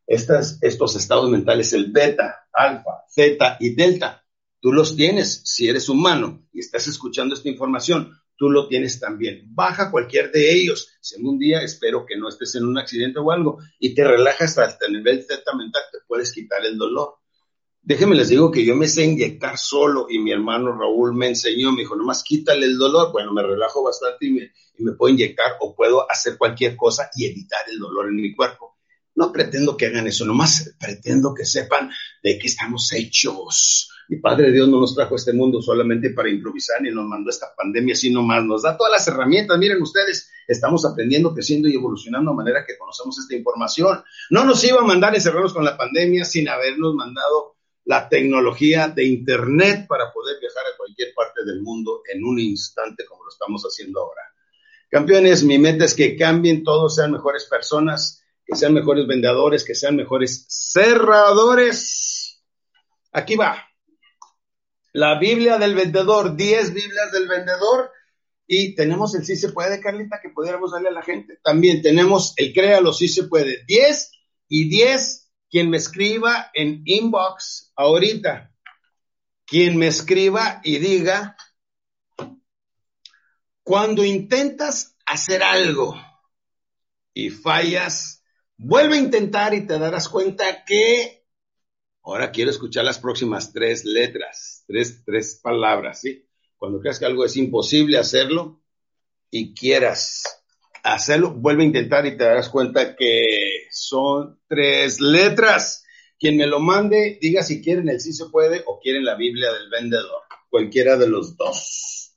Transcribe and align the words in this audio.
estos 0.07 0.95
estados 0.95 1.29
mentales, 1.29 1.73
el 1.73 1.91
beta, 1.91 2.47
alfa, 2.53 3.03
zeta 3.13 3.57
y 3.59 3.75
delta, 3.75 4.23
tú 4.59 4.71
los 4.71 4.95
tienes 4.95 5.41
si 5.45 5.67
eres 5.67 5.89
humano 5.89 6.47
y 6.53 6.59
estás 6.59 6.87
escuchando 6.87 7.35
esta 7.35 7.49
información, 7.49 8.17
tú 8.41 8.49
lo 8.49 8.67
tienes 8.67 8.99
también. 8.99 9.43
Baja 9.53 9.91
cualquier 9.91 10.31
de 10.31 10.51
ellos. 10.51 10.89
Si 10.99 11.21
un 11.21 11.37
día 11.37 11.61
espero 11.61 12.05
que 12.07 12.17
no 12.17 12.27
estés 12.27 12.55
en 12.55 12.65
un 12.65 12.77
accidente 12.77 13.19
o 13.19 13.31
algo 13.31 13.59
y 13.79 13.93
te 13.93 14.03
relajas 14.03 14.57
hasta 14.57 14.87
el 14.87 14.93
nivel 14.93 15.23
zeta 15.23 15.55
mental, 15.55 15.83
te 15.91 15.99
puedes 16.07 16.31
quitar 16.31 16.65
el 16.65 16.77
dolor. 16.77 17.17
Déjenme 17.83 18.15
les 18.15 18.29
digo 18.29 18.51
que 18.51 18.65
yo 18.65 18.75
me 18.75 18.87
sé 18.87 19.03
inyectar 19.03 19.57
solo 19.57 20.07
y 20.09 20.19
mi 20.19 20.31
hermano 20.31 20.75
Raúl 20.77 21.13
me 21.15 21.27
enseñó, 21.27 21.71
me 21.71 21.81
dijo, 21.81 21.95
nomás 21.95 22.23
quítale 22.23 22.65
el 22.65 22.77
dolor. 22.77 23.11
Bueno, 23.11 23.31
me 23.31 23.43
relajo 23.43 23.83
bastante 23.83 24.25
y 24.25 24.83
me 24.83 24.93
puedo 24.93 25.13
inyectar 25.13 25.57
o 25.59 25.75
puedo 25.75 26.09
hacer 26.09 26.37
cualquier 26.37 26.75
cosa 26.75 27.09
y 27.15 27.25
evitar 27.25 27.61
el 27.71 27.79
dolor 27.79 28.07
en 28.07 28.15
mi 28.15 28.35
cuerpo. 28.35 28.70
No 29.15 29.31
pretendo 29.31 29.75
que 29.75 29.87
hagan 29.87 30.07
eso, 30.07 30.25
nomás 30.25 30.73
pretendo 30.79 31.33
que 31.33 31.45
sepan 31.45 31.91
de 32.23 32.37
qué 32.39 32.47
estamos 32.47 32.91
hechos. 32.93 33.89
Mi 34.07 34.17
Padre 34.17 34.51
Dios 34.51 34.67
no 34.67 34.79
nos 34.79 34.95
trajo 34.95 35.15
a 35.15 35.17
este 35.17 35.33
mundo 35.33 35.61
solamente 35.61 36.09
para 36.09 36.29
improvisar 36.29 36.81
ni 36.81 36.91
nos 36.91 37.05
mandó 37.05 37.29
esta 37.29 37.53
pandemia 37.55 37.93
así 37.93 38.09
nomás. 38.09 38.43
Nos 38.43 38.63
da 38.63 38.75
todas 38.75 38.91
las 38.91 39.07
herramientas. 39.07 39.57
Miren 39.57 39.81
ustedes, 39.81 40.29
estamos 40.47 40.85
aprendiendo, 40.85 41.33
creciendo 41.33 41.67
y 41.69 41.75
evolucionando 41.75 42.31
de 42.31 42.37
manera 42.37 42.65
que 42.65 42.77
conocemos 42.77 43.17
esta 43.19 43.35
información. 43.35 44.03
No 44.29 44.43
nos 44.43 44.63
iba 44.63 44.79
a 44.79 44.85
mandar 44.85 45.15
encerrarnos 45.15 45.53
con 45.53 45.63
la 45.63 45.77
pandemia 45.77 46.25
sin 46.25 46.49
habernos 46.49 46.93
mandado 46.95 47.55
la 47.85 48.09
tecnología 48.09 48.89
de 48.89 49.05
Internet 49.05 49.87
para 49.87 50.11
poder 50.11 50.39
viajar 50.39 50.63
a 50.65 50.77
cualquier 50.77 51.13
parte 51.15 51.43
del 51.45 51.61
mundo 51.61 52.01
en 52.11 52.23
un 52.23 52.39
instante 52.39 53.05
como 53.05 53.23
lo 53.23 53.29
estamos 53.29 53.63
haciendo 53.63 54.01
ahora. 54.01 54.21
Campeones, 54.89 55.43
mi 55.43 55.57
meta 55.57 55.85
es 55.85 55.95
que 55.95 56.17
cambien, 56.17 56.63
todos 56.63 56.95
sean 56.95 57.13
mejores 57.13 57.45
personas 57.45 58.20
que 58.51 58.57
sean 58.57 58.73
mejores 58.73 59.07
vendedores, 59.07 59.63
que 59.63 59.75
sean 59.75 59.95
mejores 59.95 60.45
cerradores. 60.49 62.43
Aquí 63.13 63.35
va. 63.37 63.65
La 64.91 65.17
Biblia 65.17 65.57
del 65.57 65.73
vendedor, 65.73 66.35
10 66.35 66.73
Biblias 66.73 67.13
del 67.13 67.29
vendedor. 67.29 67.91
Y 68.45 68.75
tenemos 68.75 69.15
el 69.15 69.23
sí 69.23 69.37
se 69.37 69.53
puede, 69.53 69.79
Carlita, 69.79 70.19
que 70.21 70.31
pudiéramos 70.31 70.73
darle 70.73 70.89
a 70.89 70.91
la 70.91 71.01
gente. 71.01 71.39
También 71.41 71.81
tenemos 71.81 72.33
el 72.35 72.51
créalo, 72.51 72.91
sí 72.91 73.07
se 73.07 73.23
puede. 73.23 73.63
10 73.67 74.11
y 74.49 74.67
10, 74.67 75.31
quien 75.49 75.69
me 75.69 75.77
escriba 75.77 76.51
en 76.53 76.81
inbox 76.83 77.71
ahorita. 77.77 78.51
Quien 79.45 79.77
me 79.77 79.87
escriba 79.87 80.59
y 80.65 80.79
diga, 80.79 81.37
cuando 83.63 84.03
intentas 84.03 84.97
hacer 85.05 85.41
algo 85.41 85.95
y 87.13 87.29
fallas, 87.29 88.20
vuelve 88.63 88.95
a 88.95 88.99
intentar 88.99 89.53
y 89.55 89.65
te 89.65 89.79
darás 89.79 90.07
cuenta 90.07 90.63
que 90.63 91.25
ahora 92.03 92.31
quiero 92.31 92.51
escuchar 92.51 92.85
las 92.85 92.99
próximas 92.99 93.51
tres 93.51 93.85
letras, 93.85 94.63
tres, 94.67 95.03
tres 95.03 95.39
palabras, 95.41 96.01
¿sí? 96.01 96.27
Cuando 96.57 96.79
creas 96.79 96.99
que 96.99 97.05
algo 97.05 97.25
es 97.25 97.35
imposible 97.37 97.97
hacerlo 97.97 98.61
y 99.31 99.55
quieras 99.55 100.23
hacerlo, 100.83 101.31
vuelve 101.31 101.63
a 101.63 101.67
intentar 101.67 102.05
y 102.05 102.15
te 102.15 102.23
darás 102.23 102.49
cuenta 102.49 102.95
que 102.95 103.67
son 103.71 104.39
tres 104.47 105.01
letras. 105.01 105.83
Quien 106.19 106.37
me 106.37 106.45
lo 106.45 106.59
mande, 106.59 107.17
diga 107.19 107.41
si 107.41 107.63
quieren 107.63 107.89
el 107.89 107.99
sí 107.99 108.13
se 108.13 108.27
puede 108.27 108.63
o 108.67 108.79
quieren 108.79 109.03
la 109.03 109.15
Biblia 109.15 109.51
del 109.51 109.71
vendedor, 109.71 110.21
cualquiera 110.51 110.97
de 110.97 111.07
los 111.07 111.35
dos. 111.35 112.15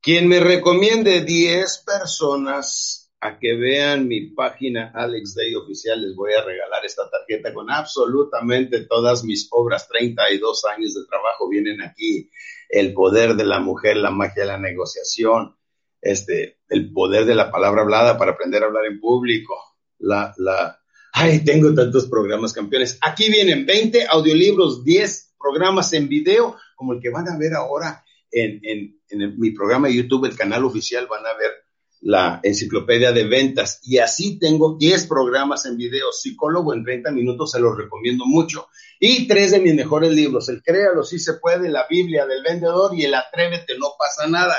Quien 0.00 0.26
me 0.26 0.40
recomiende 0.40 1.20
10 1.20 1.84
personas 1.86 3.01
a 3.22 3.38
que 3.38 3.54
vean 3.54 4.08
mi 4.08 4.30
página 4.30 4.90
Alex 4.92 5.36
Day 5.36 5.54
Oficial, 5.54 6.02
les 6.02 6.16
voy 6.16 6.32
a 6.32 6.42
regalar 6.42 6.84
esta 6.84 7.08
tarjeta 7.08 7.54
con 7.54 7.70
absolutamente 7.70 8.80
todas 8.80 9.22
mis 9.22 9.46
obras. 9.52 9.86
32 9.88 10.64
años 10.64 10.94
de 10.94 11.04
trabajo 11.08 11.48
vienen 11.48 11.80
aquí. 11.82 12.28
El 12.68 12.92
poder 12.92 13.36
de 13.36 13.44
la 13.44 13.60
mujer, 13.60 13.96
la 13.96 14.10
magia 14.10 14.42
de 14.42 14.48
la 14.48 14.58
negociación, 14.58 15.54
este, 16.00 16.58
el 16.68 16.92
poder 16.92 17.24
de 17.24 17.36
la 17.36 17.52
palabra 17.52 17.82
hablada 17.82 18.18
para 18.18 18.32
aprender 18.32 18.64
a 18.64 18.66
hablar 18.66 18.86
en 18.86 18.98
público. 18.98 19.54
La, 20.00 20.34
la, 20.38 20.80
ay, 21.12 21.44
tengo 21.44 21.72
tantos 21.74 22.08
programas 22.08 22.52
campeones. 22.52 22.98
Aquí 23.02 23.30
vienen 23.30 23.64
20 23.64 24.04
audiolibros, 24.10 24.82
10 24.82 25.34
programas 25.38 25.92
en 25.92 26.08
video, 26.08 26.56
como 26.74 26.94
el 26.94 27.00
que 27.00 27.10
van 27.10 27.28
a 27.28 27.38
ver 27.38 27.54
ahora 27.54 28.04
en, 28.32 28.58
en, 28.64 29.00
en 29.10 29.38
mi 29.38 29.52
programa 29.52 29.86
de 29.86 29.94
YouTube, 29.94 30.24
el 30.24 30.36
canal 30.36 30.64
oficial, 30.64 31.06
van 31.06 31.24
a 31.24 31.34
ver 31.34 31.61
la 32.02 32.40
enciclopedia 32.42 33.12
de 33.12 33.24
ventas. 33.24 33.80
Y 33.82 33.98
así 33.98 34.38
tengo 34.38 34.76
10 34.78 35.06
programas 35.06 35.64
en 35.66 35.76
video. 35.76 36.12
Psicólogo 36.12 36.74
en 36.74 36.84
30 36.84 37.12
minutos, 37.12 37.52
se 37.52 37.60
los 37.60 37.76
recomiendo 37.76 38.26
mucho. 38.26 38.68
Y 38.98 39.26
tres 39.26 39.52
de 39.52 39.60
mis 39.60 39.74
mejores 39.74 40.12
libros, 40.12 40.48
el 40.48 40.62
Créalo, 40.62 41.04
si 41.04 41.18
se 41.18 41.34
puede, 41.34 41.68
la 41.68 41.86
Biblia 41.88 42.26
del 42.26 42.42
vendedor 42.42 42.94
y 42.94 43.04
el 43.04 43.14
Atrévete, 43.14 43.78
no 43.78 43.88
pasa 43.98 44.28
nada. 44.28 44.56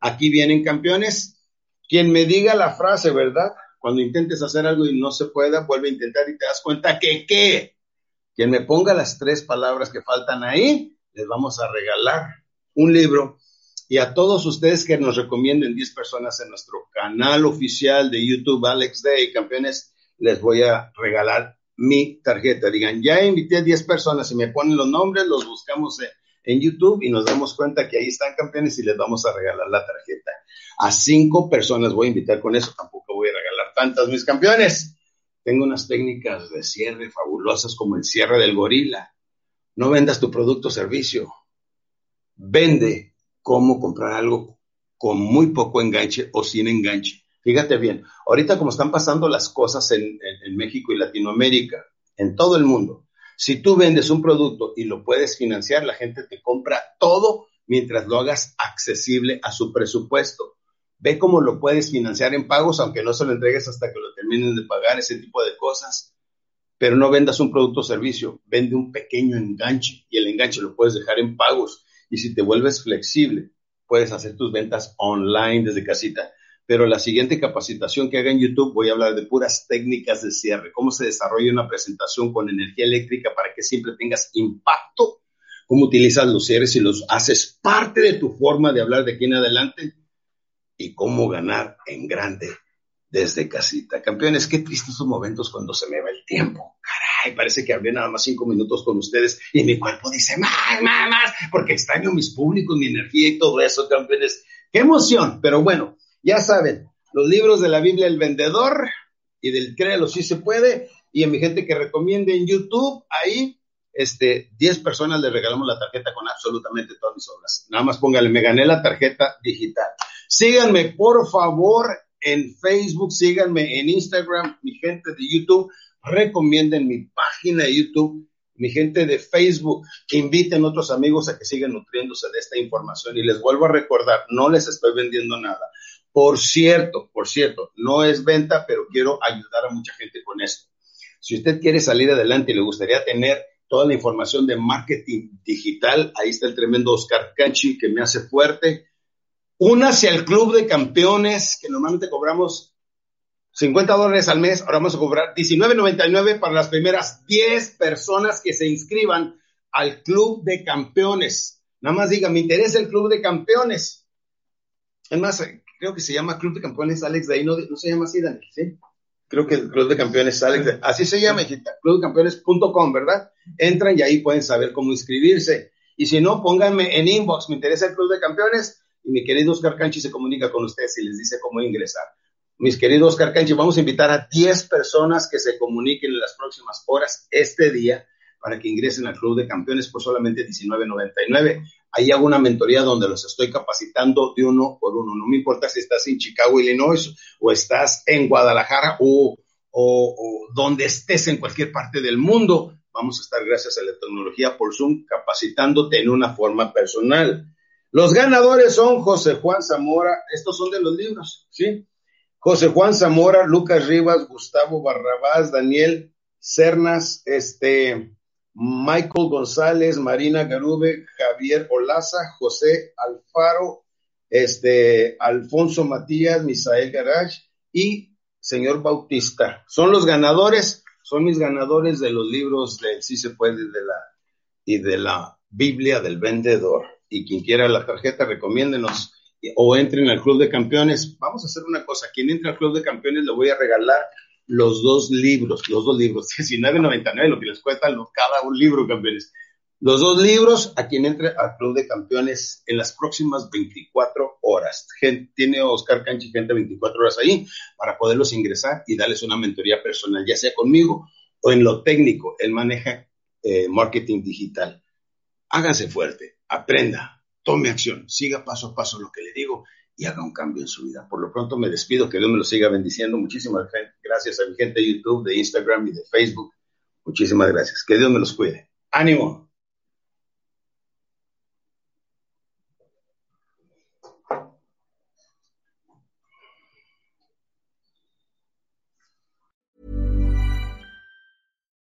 Aquí 0.00 0.30
vienen 0.30 0.62
campeones. 0.62 1.38
Quien 1.88 2.12
me 2.12 2.26
diga 2.26 2.54
la 2.54 2.74
frase, 2.74 3.10
¿verdad? 3.10 3.52
Cuando 3.78 4.00
intentes 4.00 4.42
hacer 4.42 4.66
algo 4.66 4.86
y 4.86 4.98
no 4.98 5.10
se 5.10 5.26
pueda, 5.26 5.60
vuelve 5.60 5.88
a 5.88 5.92
intentar 5.92 6.28
y 6.28 6.38
te 6.38 6.46
das 6.46 6.60
cuenta 6.62 6.98
que 6.98 7.26
qué. 7.26 7.76
Quien 8.34 8.50
me 8.50 8.60
ponga 8.60 8.94
las 8.94 9.18
tres 9.18 9.42
palabras 9.42 9.90
que 9.90 10.02
faltan 10.02 10.44
ahí, 10.44 10.96
les 11.12 11.26
vamos 11.26 11.60
a 11.60 11.70
regalar 11.70 12.26
un 12.74 12.92
libro 12.92 13.38
y 13.88 13.98
a 13.98 14.14
todos 14.14 14.46
ustedes 14.46 14.84
que 14.84 14.96
nos 14.96 15.16
recomienden 15.16 15.74
10 15.74 15.94
personas 15.94 16.40
en 16.40 16.48
nuestro 16.48 16.88
canal 16.90 17.44
oficial 17.44 18.10
de 18.10 18.26
YouTube, 18.26 18.66
Alex 18.66 19.02
Day, 19.02 19.32
campeones, 19.32 19.94
les 20.18 20.40
voy 20.40 20.62
a 20.62 20.90
regalar 20.96 21.58
mi 21.76 22.20
tarjeta. 22.22 22.70
Digan, 22.70 23.02
ya 23.02 23.22
invité 23.22 23.58
a 23.58 23.62
10 23.62 23.82
personas 23.82 24.30
y 24.32 24.36
me 24.36 24.48
ponen 24.48 24.76
los 24.76 24.88
nombres, 24.88 25.26
los 25.26 25.46
buscamos 25.46 25.98
en, 26.44 26.60
YouTube 26.60 27.02
y 27.02 27.10
nos 27.10 27.24
damos 27.24 27.54
cuenta 27.54 27.88
que 27.88 27.98
ahí 27.98 28.08
están 28.08 28.34
campeones 28.36 28.78
y 28.78 28.82
les 28.82 28.96
vamos 28.96 29.24
a 29.24 29.32
regalar 29.32 29.66
la 29.68 29.84
tarjeta. 29.84 30.30
A 30.78 30.92
cinco 30.92 31.48
personas 31.48 31.94
voy 31.94 32.08
a 32.08 32.10
invitar 32.10 32.40
con 32.40 32.54
eso, 32.54 32.74
tampoco 32.76 33.14
voy 33.14 33.28
a 33.28 33.32
regalar 33.32 33.72
tantas, 33.74 34.08
mis 34.08 34.24
campeones. 34.24 34.94
Tengo 35.42 35.64
unas 35.64 35.88
técnicas 35.88 36.50
de 36.50 36.62
cierre 36.62 37.10
fabulosas 37.10 37.74
como 37.74 37.96
el 37.96 38.04
cierre 38.04 38.38
del 38.38 38.54
gorila. 38.54 39.14
No 39.76 39.90
vendas 39.90 40.20
tu 40.20 40.30
producto 40.30 40.68
o 40.68 40.70
servicio. 40.70 41.32
Vende 42.36 43.13
cómo 43.44 43.78
comprar 43.78 44.14
algo 44.14 44.58
con 44.96 45.20
muy 45.20 45.48
poco 45.48 45.82
enganche 45.82 46.30
o 46.32 46.42
sin 46.42 46.66
enganche. 46.66 47.24
Fíjate 47.42 47.76
bien, 47.76 48.02
ahorita 48.26 48.56
como 48.56 48.70
están 48.70 48.90
pasando 48.90 49.28
las 49.28 49.50
cosas 49.50 49.90
en, 49.90 50.18
México 50.56 50.92
y 50.92 50.96
Latinoamérica, 50.96 51.84
en 52.16 52.36
todo 52.36 52.56
el 52.56 52.64
mundo, 52.64 53.06
si 53.36 53.60
tú 53.60 53.76
vendes 53.76 54.08
un 54.08 54.22
producto 54.22 54.72
y 54.76 54.84
lo 54.84 55.04
puedes 55.04 55.36
financiar, 55.36 55.84
la 55.84 55.92
gente 55.92 56.22
te 56.24 56.40
compra 56.40 56.80
todo 56.98 57.46
mientras 57.66 58.06
lo 58.06 58.18
hagas 58.18 58.54
accesible 58.56 59.40
a 59.42 59.52
su 59.52 59.74
presupuesto. 59.74 60.54
Ve 60.98 61.18
cómo 61.18 61.42
lo 61.42 61.60
puedes 61.60 61.90
financiar 61.90 62.32
en 62.32 62.48
pagos, 62.48 62.80
aunque 62.80 63.02
no 63.02 63.12
se 63.12 63.26
lo 63.26 63.32
entregues 63.32 63.68
hasta 63.68 63.92
que 63.92 64.00
lo 64.00 64.14
terminen 64.14 64.56
de 64.56 64.62
pagar, 64.62 64.98
ese 64.98 65.18
tipo 65.18 65.44
de 65.44 65.54
cosas. 65.58 66.14
Pero 66.78 66.96
no 66.96 67.10
vendas 67.10 67.40
un 67.40 67.52
producto 67.52 67.80
o 67.80 67.84
servicio, 67.84 68.40
vende 68.46 68.74
un 68.74 68.90
pequeño 68.90 69.36
enganche 69.36 70.06
y 70.08 70.16
el 70.16 70.28
enganche 70.28 70.62
lo 70.62 70.74
puedes 70.74 70.94
dejar 70.94 71.18
en 71.18 71.36
pagos 71.36 71.84
y 72.14 72.18
si 72.18 72.32
te 72.32 72.42
vuelves 72.42 72.84
flexible, 72.84 73.50
puedes 73.88 74.12
hacer 74.12 74.36
tus 74.36 74.52
ventas 74.52 74.94
online 74.98 75.64
desde 75.64 75.82
casita. 75.82 76.32
Pero 76.64 76.86
la 76.86 77.00
siguiente 77.00 77.40
capacitación 77.40 78.08
que 78.08 78.18
haga 78.18 78.30
en 78.30 78.38
YouTube 78.38 78.72
voy 78.72 78.88
a 78.88 78.92
hablar 78.92 79.16
de 79.16 79.26
puras 79.26 79.66
técnicas 79.66 80.22
de 80.22 80.30
cierre, 80.30 80.70
cómo 80.72 80.92
se 80.92 81.06
desarrolla 81.06 81.50
una 81.50 81.68
presentación 81.68 82.32
con 82.32 82.48
energía 82.48 82.84
eléctrica 82.84 83.34
para 83.34 83.52
que 83.52 83.64
siempre 83.64 83.94
tengas 83.98 84.30
impacto, 84.34 85.22
cómo 85.66 85.86
utilizas 85.86 86.28
los 86.28 86.46
cierres 86.46 86.76
y 86.76 86.80
los 86.80 87.04
haces 87.08 87.58
parte 87.60 88.00
de 88.00 88.12
tu 88.12 88.30
forma 88.30 88.72
de 88.72 88.82
hablar 88.82 89.04
de 89.04 89.14
aquí 89.14 89.24
en 89.24 89.34
adelante. 89.34 89.94
Y 90.76 90.94
cómo 90.94 91.28
ganar 91.28 91.78
en 91.86 92.06
grande 92.06 92.48
desde 93.14 93.48
casita. 93.48 94.02
Campeones, 94.02 94.48
qué 94.48 94.58
tristes 94.58 94.92
esos 94.92 95.06
momentos 95.06 95.48
cuando 95.48 95.72
se 95.72 95.88
me 95.88 96.00
va 96.00 96.10
el 96.10 96.24
tiempo. 96.26 96.78
Caray, 96.82 97.36
parece 97.36 97.64
que 97.64 97.72
hablé 97.72 97.92
nada 97.92 98.10
más 98.10 98.24
cinco 98.24 98.44
minutos 98.44 98.84
con 98.84 98.98
ustedes 98.98 99.40
y 99.52 99.62
mi 99.62 99.78
cuerpo 99.78 100.10
dice 100.10 100.36
más, 100.36 100.82
más, 100.82 101.08
más, 101.08 101.32
porque 101.52 101.74
extraño 101.74 102.10
mis 102.10 102.34
públicos, 102.34 102.76
mi 102.76 102.88
energía 102.88 103.28
y 103.28 103.38
todo 103.38 103.60
eso, 103.60 103.88
campeones. 103.88 104.44
Qué 104.72 104.80
emoción, 104.80 105.38
pero 105.40 105.62
bueno, 105.62 105.96
ya 106.24 106.40
saben, 106.40 106.88
los 107.12 107.28
libros 107.28 107.60
de 107.60 107.68
la 107.68 107.78
Biblia 107.78 108.08
El 108.08 108.18
Vendedor 108.18 108.88
y 109.40 109.52
del 109.52 109.76
Créelo 109.76 110.08
si 110.08 110.24
se 110.24 110.38
puede, 110.38 110.90
y 111.12 111.22
a 111.22 111.28
mi 111.28 111.38
gente 111.38 111.64
que 111.64 111.76
recomiende 111.76 112.36
en 112.36 112.48
YouTube, 112.48 113.04
ahí, 113.10 113.60
este, 113.92 114.50
10 114.58 114.80
personas 114.80 115.20
le 115.20 115.30
regalamos 115.30 115.68
la 115.68 115.78
tarjeta 115.78 116.12
con 116.12 116.26
absolutamente 116.28 116.94
todas 117.00 117.14
mis 117.14 117.28
obras. 117.28 117.66
Nada 117.70 117.84
más 117.84 117.98
póngale, 117.98 118.28
me 118.28 118.42
gané 118.42 118.66
la 118.66 118.82
tarjeta 118.82 119.36
digital. 119.40 119.86
Síganme, 120.26 120.86
por 120.96 121.30
favor, 121.30 121.96
en 122.24 122.56
Facebook, 122.56 123.12
síganme 123.12 123.78
en 123.78 123.88
Instagram, 123.90 124.58
mi 124.62 124.74
gente 124.78 125.10
de 125.10 125.28
YouTube, 125.30 125.70
recomienden 126.02 126.88
mi 126.88 127.04
página 127.04 127.64
de 127.64 127.76
YouTube, 127.76 128.28
mi 128.56 128.70
gente 128.70 129.04
de 129.04 129.18
Facebook, 129.18 129.86
inviten 130.10 130.64
a 130.64 130.68
otros 130.68 130.90
amigos 130.90 131.28
a 131.28 131.38
que 131.38 131.44
sigan 131.44 131.72
nutriéndose 131.72 132.28
de 132.32 132.38
esta 132.38 132.58
información. 132.58 133.16
Y 133.16 133.22
les 133.22 133.40
vuelvo 133.40 133.66
a 133.66 133.72
recordar, 133.72 134.20
no 134.30 134.48
les 134.48 134.66
estoy 134.68 134.94
vendiendo 134.94 135.38
nada. 135.38 135.60
Por 136.12 136.38
cierto, 136.38 137.10
por 137.12 137.28
cierto, 137.28 137.72
no 137.76 138.04
es 138.04 138.24
venta, 138.24 138.64
pero 138.66 138.86
quiero 138.90 139.18
ayudar 139.22 139.66
a 139.68 139.74
mucha 139.74 139.92
gente 139.94 140.22
con 140.24 140.40
esto. 140.40 140.70
Si 141.20 141.36
usted 141.36 141.60
quiere 141.60 141.80
salir 141.80 142.10
adelante 142.10 142.52
y 142.52 142.54
le 142.54 142.60
gustaría 142.60 143.04
tener 143.04 143.44
toda 143.68 143.86
la 143.86 143.94
información 143.94 144.46
de 144.46 144.56
marketing 144.56 145.30
digital, 145.44 146.12
ahí 146.14 146.30
está 146.30 146.46
el 146.46 146.54
tremendo 146.54 146.92
Oscar 146.92 147.32
Canchi 147.36 147.76
que 147.76 147.88
me 147.88 148.02
hace 148.02 148.20
fuerte 148.28 148.86
Únase 149.66 150.10
al 150.10 150.26
club 150.26 150.54
de 150.54 150.66
campeones 150.66 151.58
que 151.58 151.70
normalmente 151.70 152.10
cobramos 152.10 152.74
50 153.52 153.94
dólares 153.96 154.28
al 154.28 154.38
mes. 154.38 154.60
Ahora 154.60 154.74
vamos 154.74 154.94
a 154.94 154.98
cobrar 154.98 155.34
19.99 155.34 156.38
para 156.38 156.52
las 156.52 156.68
primeras 156.68 157.24
10 157.24 157.70
personas 157.78 158.42
que 158.44 158.52
se 158.52 158.66
inscriban 158.66 159.40
al 159.72 160.02
club 160.02 160.44
de 160.44 160.64
campeones. 160.64 161.62
Nada 161.80 161.96
más 161.96 162.10
diga, 162.10 162.28
me 162.28 162.40
interesa 162.40 162.78
el 162.78 162.90
club 162.90 163.08
de 163.08 163.22
campeones. 163.22 164.06
Es 165.08 165.18
más, 165.18 165.42
creo 165.78 165.94
que 165.94 166.02
se 166.02 166.12
llama 166.12 166.38
Club 166.38 166.56
de 166.56 166.60
Campeones 166.60 167.02
Alex 167.02 167.26
de 167.26 167.34
ahí, 167.36 167.44
no, 167.44 167.56
se 167.74 167.88
llama 167.88 168.04
así, 168.04 168.20
Daniel, 168.20 168.44
¿sí? 168.52 168.76
Creo 169.28 169.46
que 169.46 169.54
el 169.54 169.70
Club 169.70 169.88
de 169.88 169.96
Campeones 169.96 170.42
Alex 170.42 170.64
de, 170.66 170.78
así 170.82 171.06
se 171.06 171.22
llama, 171.22 171.40
hijita, 171.40 171.72
clubdecampeones.com, 171.80 172.92
¿verdad? 172.92 173.30
Entran 173.56 173.98
y 173.98 174.02
ahí 174.02 174.18
pueden 174.20 174.42
saber 174.42 174.74
cómo 174.74 174.92
inscribirse. 174.92 175.72
Y 175.96 176.04
si 176.04 176.20
no, 176.20 176.42
pónganme 176.42 176.98
en 176.98 177.08
inbox, 177.08 177.48
me 177.48 177.54
interesa 177.54 177.86
el 177.86 177.94
Club 177.94 178.12
de 178.12 178.20
Campeones, 178.20 178.83
y 179.04 179.10
mi 179.10 179.24
querido 179.24 179.52
Oscar 179.52 179.76
Canchi 179.76 180.00
se 180.00 180.10
comunica 180.10 180.50
con 180.50 180.64
ustedes 180.64 180.98
y 180.98 181.04
les 181.04 181.18
dice 181.18 181.38
cómo 181.40 181.60
ingresar. 181.60 182.04
Mis 182.58 182.78
queridos 182.78 183.14
Oscar 183.14 183.32
Canchi, 183.32 183.52
vamos 183.52 183.76
a 183.76 183.80
invitar 183.80 184.10
a 184.10 184.28
10 184.30 184.68
personas 184.68 185.28
que 185.28 185.38
se 185.38 185.58
comuniquen 185.58 186.12
en 186.12 186.20
las 186.20 186.34
próximas 186.38 186.84
horas 186.86 187.26
este 187.30 187.72
día 187.72 188.06
para 188.40 188.58
que 188.58 188.68
ingresen 188.68 189.06
al 189.06 189.18
Club 189.18 189.36
de 189.36 189.48
Campeones 189.48 189.88
por 189.88 190.02
solamente 190.02 190.46
$19.99. 190.46 191.64
Ahí 191.90 192.10
hago 192.10 192.26
una 192.26 192.38
mentoría 192.38 192.82
donde 192.82 193.08
los 193.08 193.24
estoy 193.24 193.50
capacitando 193.50 194.34
de 194.36 194.44
uno 194.44 194.78
por 194.80 194.94
uno. 194.96 195.14
No 195.16 195.26
me 195.26 195.38
importa 195.38 195.68
si 195.68 195.80
estás 195.80 196.06
en 196.06 196.18
Chicago, 196.18 196.60
Illinois, 196.60 197.14
o 197.40 197.50
estás 197.50 198.02
en 198.06 198.28
Guadalajara 198.28 198.98
o, 199.00 199.36
o, 199.70 200.48
donde 200.54 200.84
estés 200.84 201.26
en 201.28 201.38
cualquier 201.38 201.72
parte 201.72 202.00
del 202.00 202.18
mundo. 202.18 202.78
vamos 202.92 203.18
a 203.18 203.22
estar 203.22 203.44
gracias 203.44 203.78
a 203.78 203.82
la 203.82 203.98
tecnología 203.98 204.56
por 204.56 204.74
Zoom 204.74 205.04
capacitándote 205.06 206.00
en 206.00 206.08
una 206.08 206.34
forma 206.34 206.72
personal. 206.72 207.53
Los 207.94 208.12
ganadores 208.12 208.74
son 208.74 209.02
José 209.02 209.34
Juan 209.34 209.62
Zamora, 209.62 210.24
estos 210.34 210.58
son 210.58 210.68
de 210.72 210.82
los 210.82 210.96
libros, 210.96 211.46
¿sí? 211.52 211.86
José 212.40 212.66
Juan 212.66 212.92
Zamora, 212.92 213.46
Lucas 213.46 213.86
Rivas, 213.86 214.26
Gustavo 214.26 214.82
Barrabás, 214.82 215.52
Daniel 215.52 216.12
Cernas, 216.40 217.22
este, 217.24 218.16
Michael 218.52 219.28
González, 219.28 219.96
Marina 219.96 220.42
Garube, 220.42 221.06
Javier 221.16 221.68
Olaza, 221.70 222.18
José 222.36 222.94
Alfaro, 222.96 223.84
este, 224.28 225.16
Alfonso 225.20 225.84
Matías, 225.84 226.42
Misael 226.42 226.90
Garage 226.90 227.42
y 227.72 228.16
señor 228.40 228.82
Bautista. 228.82 229.64
Son 229.68 229.92
los 229.92 230.04
ganadores, 230.04 230.82
son 231.04 231.22
mis 231.22 231.38
ganadores 231.38 232.00
de 232.00 232.10
los 232.10 232.26
libros 232.26 232.76
del 232.78 233.04
Sí 233.04 233.16
se 233.16 233.30
puede 233.30 233.54
de 233.54 233.84
la, 233.84 233.94
y 234.64 234.78
de 234.78 234.98
la 234.98 235.38
Biblia 235.48 236.00
del 236.00 236.18
vendedor. 236.18 236.93
Y 237.08 237.26
quien 237.26 237.42
quiera 237.42 237.68
la 237.68 237.86
tarjeta, 237.86 238.24
recomiéndenos 238.24 239.12
o 239.56 239.76
entren 239.76 240.08
al 240.08 240.22
Club 240.22 240.40
de 240.40 240.48
Campeones. 240.48 241.18
Vamos 241.18 241.44
a 241.44 241.46
hacer 241.46 241.64
una 241.64 241.84
cosa, 241.84 242.08
quien 242.12 242.30
entre 242.30 242.50
al 242.50 242.58
Club 242.58 242.74
de 242.74 242.82
Campeones 242.82 243.24
le 243.24 243.32
voy 243.32 243.50
a 243.50 243.58
regalar 243.58 244.02
los 244.46 244.82
dos 244.82 245.10
libros, 245.10 245.68
los 245.68 245.84
dos 245.84 245.98
libros, 245.98 246.28
19.99, 246.38 247.28
lo 247.28 247.40
que 247.40 247.46
les 247.46 247.60
cuesta 247.60 247.88
cada 247.88 248.42
un 248.42 248.58
libro, 248.58 248.86
campeones. 248.86 249.32
Los 249.80 250.00
dos 250.00 250.22
libros 250.22 250.72
a 250.76 250.88
quien 250.88 251.04
entre 251.04 251.28
al 251.28 251.56
Club 251.58 251.74
de 251.74 251.86
Campeones 251.86 252.62
en 252.66 252.78
las 252.78 252.92
próximas 252.92 253.50
24 253.50 254.38
horas. 254.40 254.86
tiene 255.34 255.60
Oscar 255.60 256.02
Canchi 256.04 256.30
gente 256.30 256.54
24 256.54 256.98
horas 256.98 257.18
ahí 257.18 257.46
para 257.76 257.98
poderlos 257.98 258.32
ingresar 258.32 258.82
y 258.86 258.96
darles 258.96 259.22
una 259.22 259.36
mentoría 259.36 259.82
personal, 259.82 260.24
ya 260.26 260.36
sea 260.36 260.54
conmigo 260.54 261.06
o 261.42 261.52
en 261.52 261.62
lo 261.62 261.82
técnico. 261.82 262.36
Él 262.38 262.52
maneja 262.52 263.06
eh, 263.42 263.68
marketing 263.68 264.22
digital. 264.22 264.82
Háganse 265.50 265.88
fuerte, 265.88 266.38
aprenda, 266.54 267.22
tome 267.42 267.70
acción, 267.70 268.08
siga 268.08 268.44
paso 268.44 268.68
a 268.68 268.74
paso 268.74 269.00
lo 269.00 269.10
que 269.12 269.22
le 269.22 269.32
digo 269.32 269.64
y 269.96 270.06
haga 270.06 270.22
un 270.22 270.32
cambio 270.32 270.62
en 270.62 270.68
su 270.68 270.84
vida. 270.84 271.06
Por 271.08 271.20
lo 271.20 271.32
pronto 271.32 271.56
me 271.56 271.68
despido, 271.68 272.08
que 272.08 272.18
Dios 272.18 272.30
me 272.30 272.38
lo 272.38 272.44
siga 272.44 272.68
bendiciendo. 272.68 273.16
Muchísimas 273.16 273.68
gracias 274.02 274.40
a 274.40 274.48
mi 274.48 274.56
gente 274.56 274.80
de 274.80 274.96
YouTube, 274.96 275.24
de 275.24 275.36
Instagram 275.36 275.88
y 275.88 275.92
de 275.92 276.02
Facebook. 276.10 276.52
Muchísimas 277.04 277.52
gracias. 277.52 277.84
Que 277.86 277.98
Dios 277.98 278.10
me 278.10 278.18
los 278.18 278.32
cuide. 278.32 278.70
Ánimo. 278.90 279.43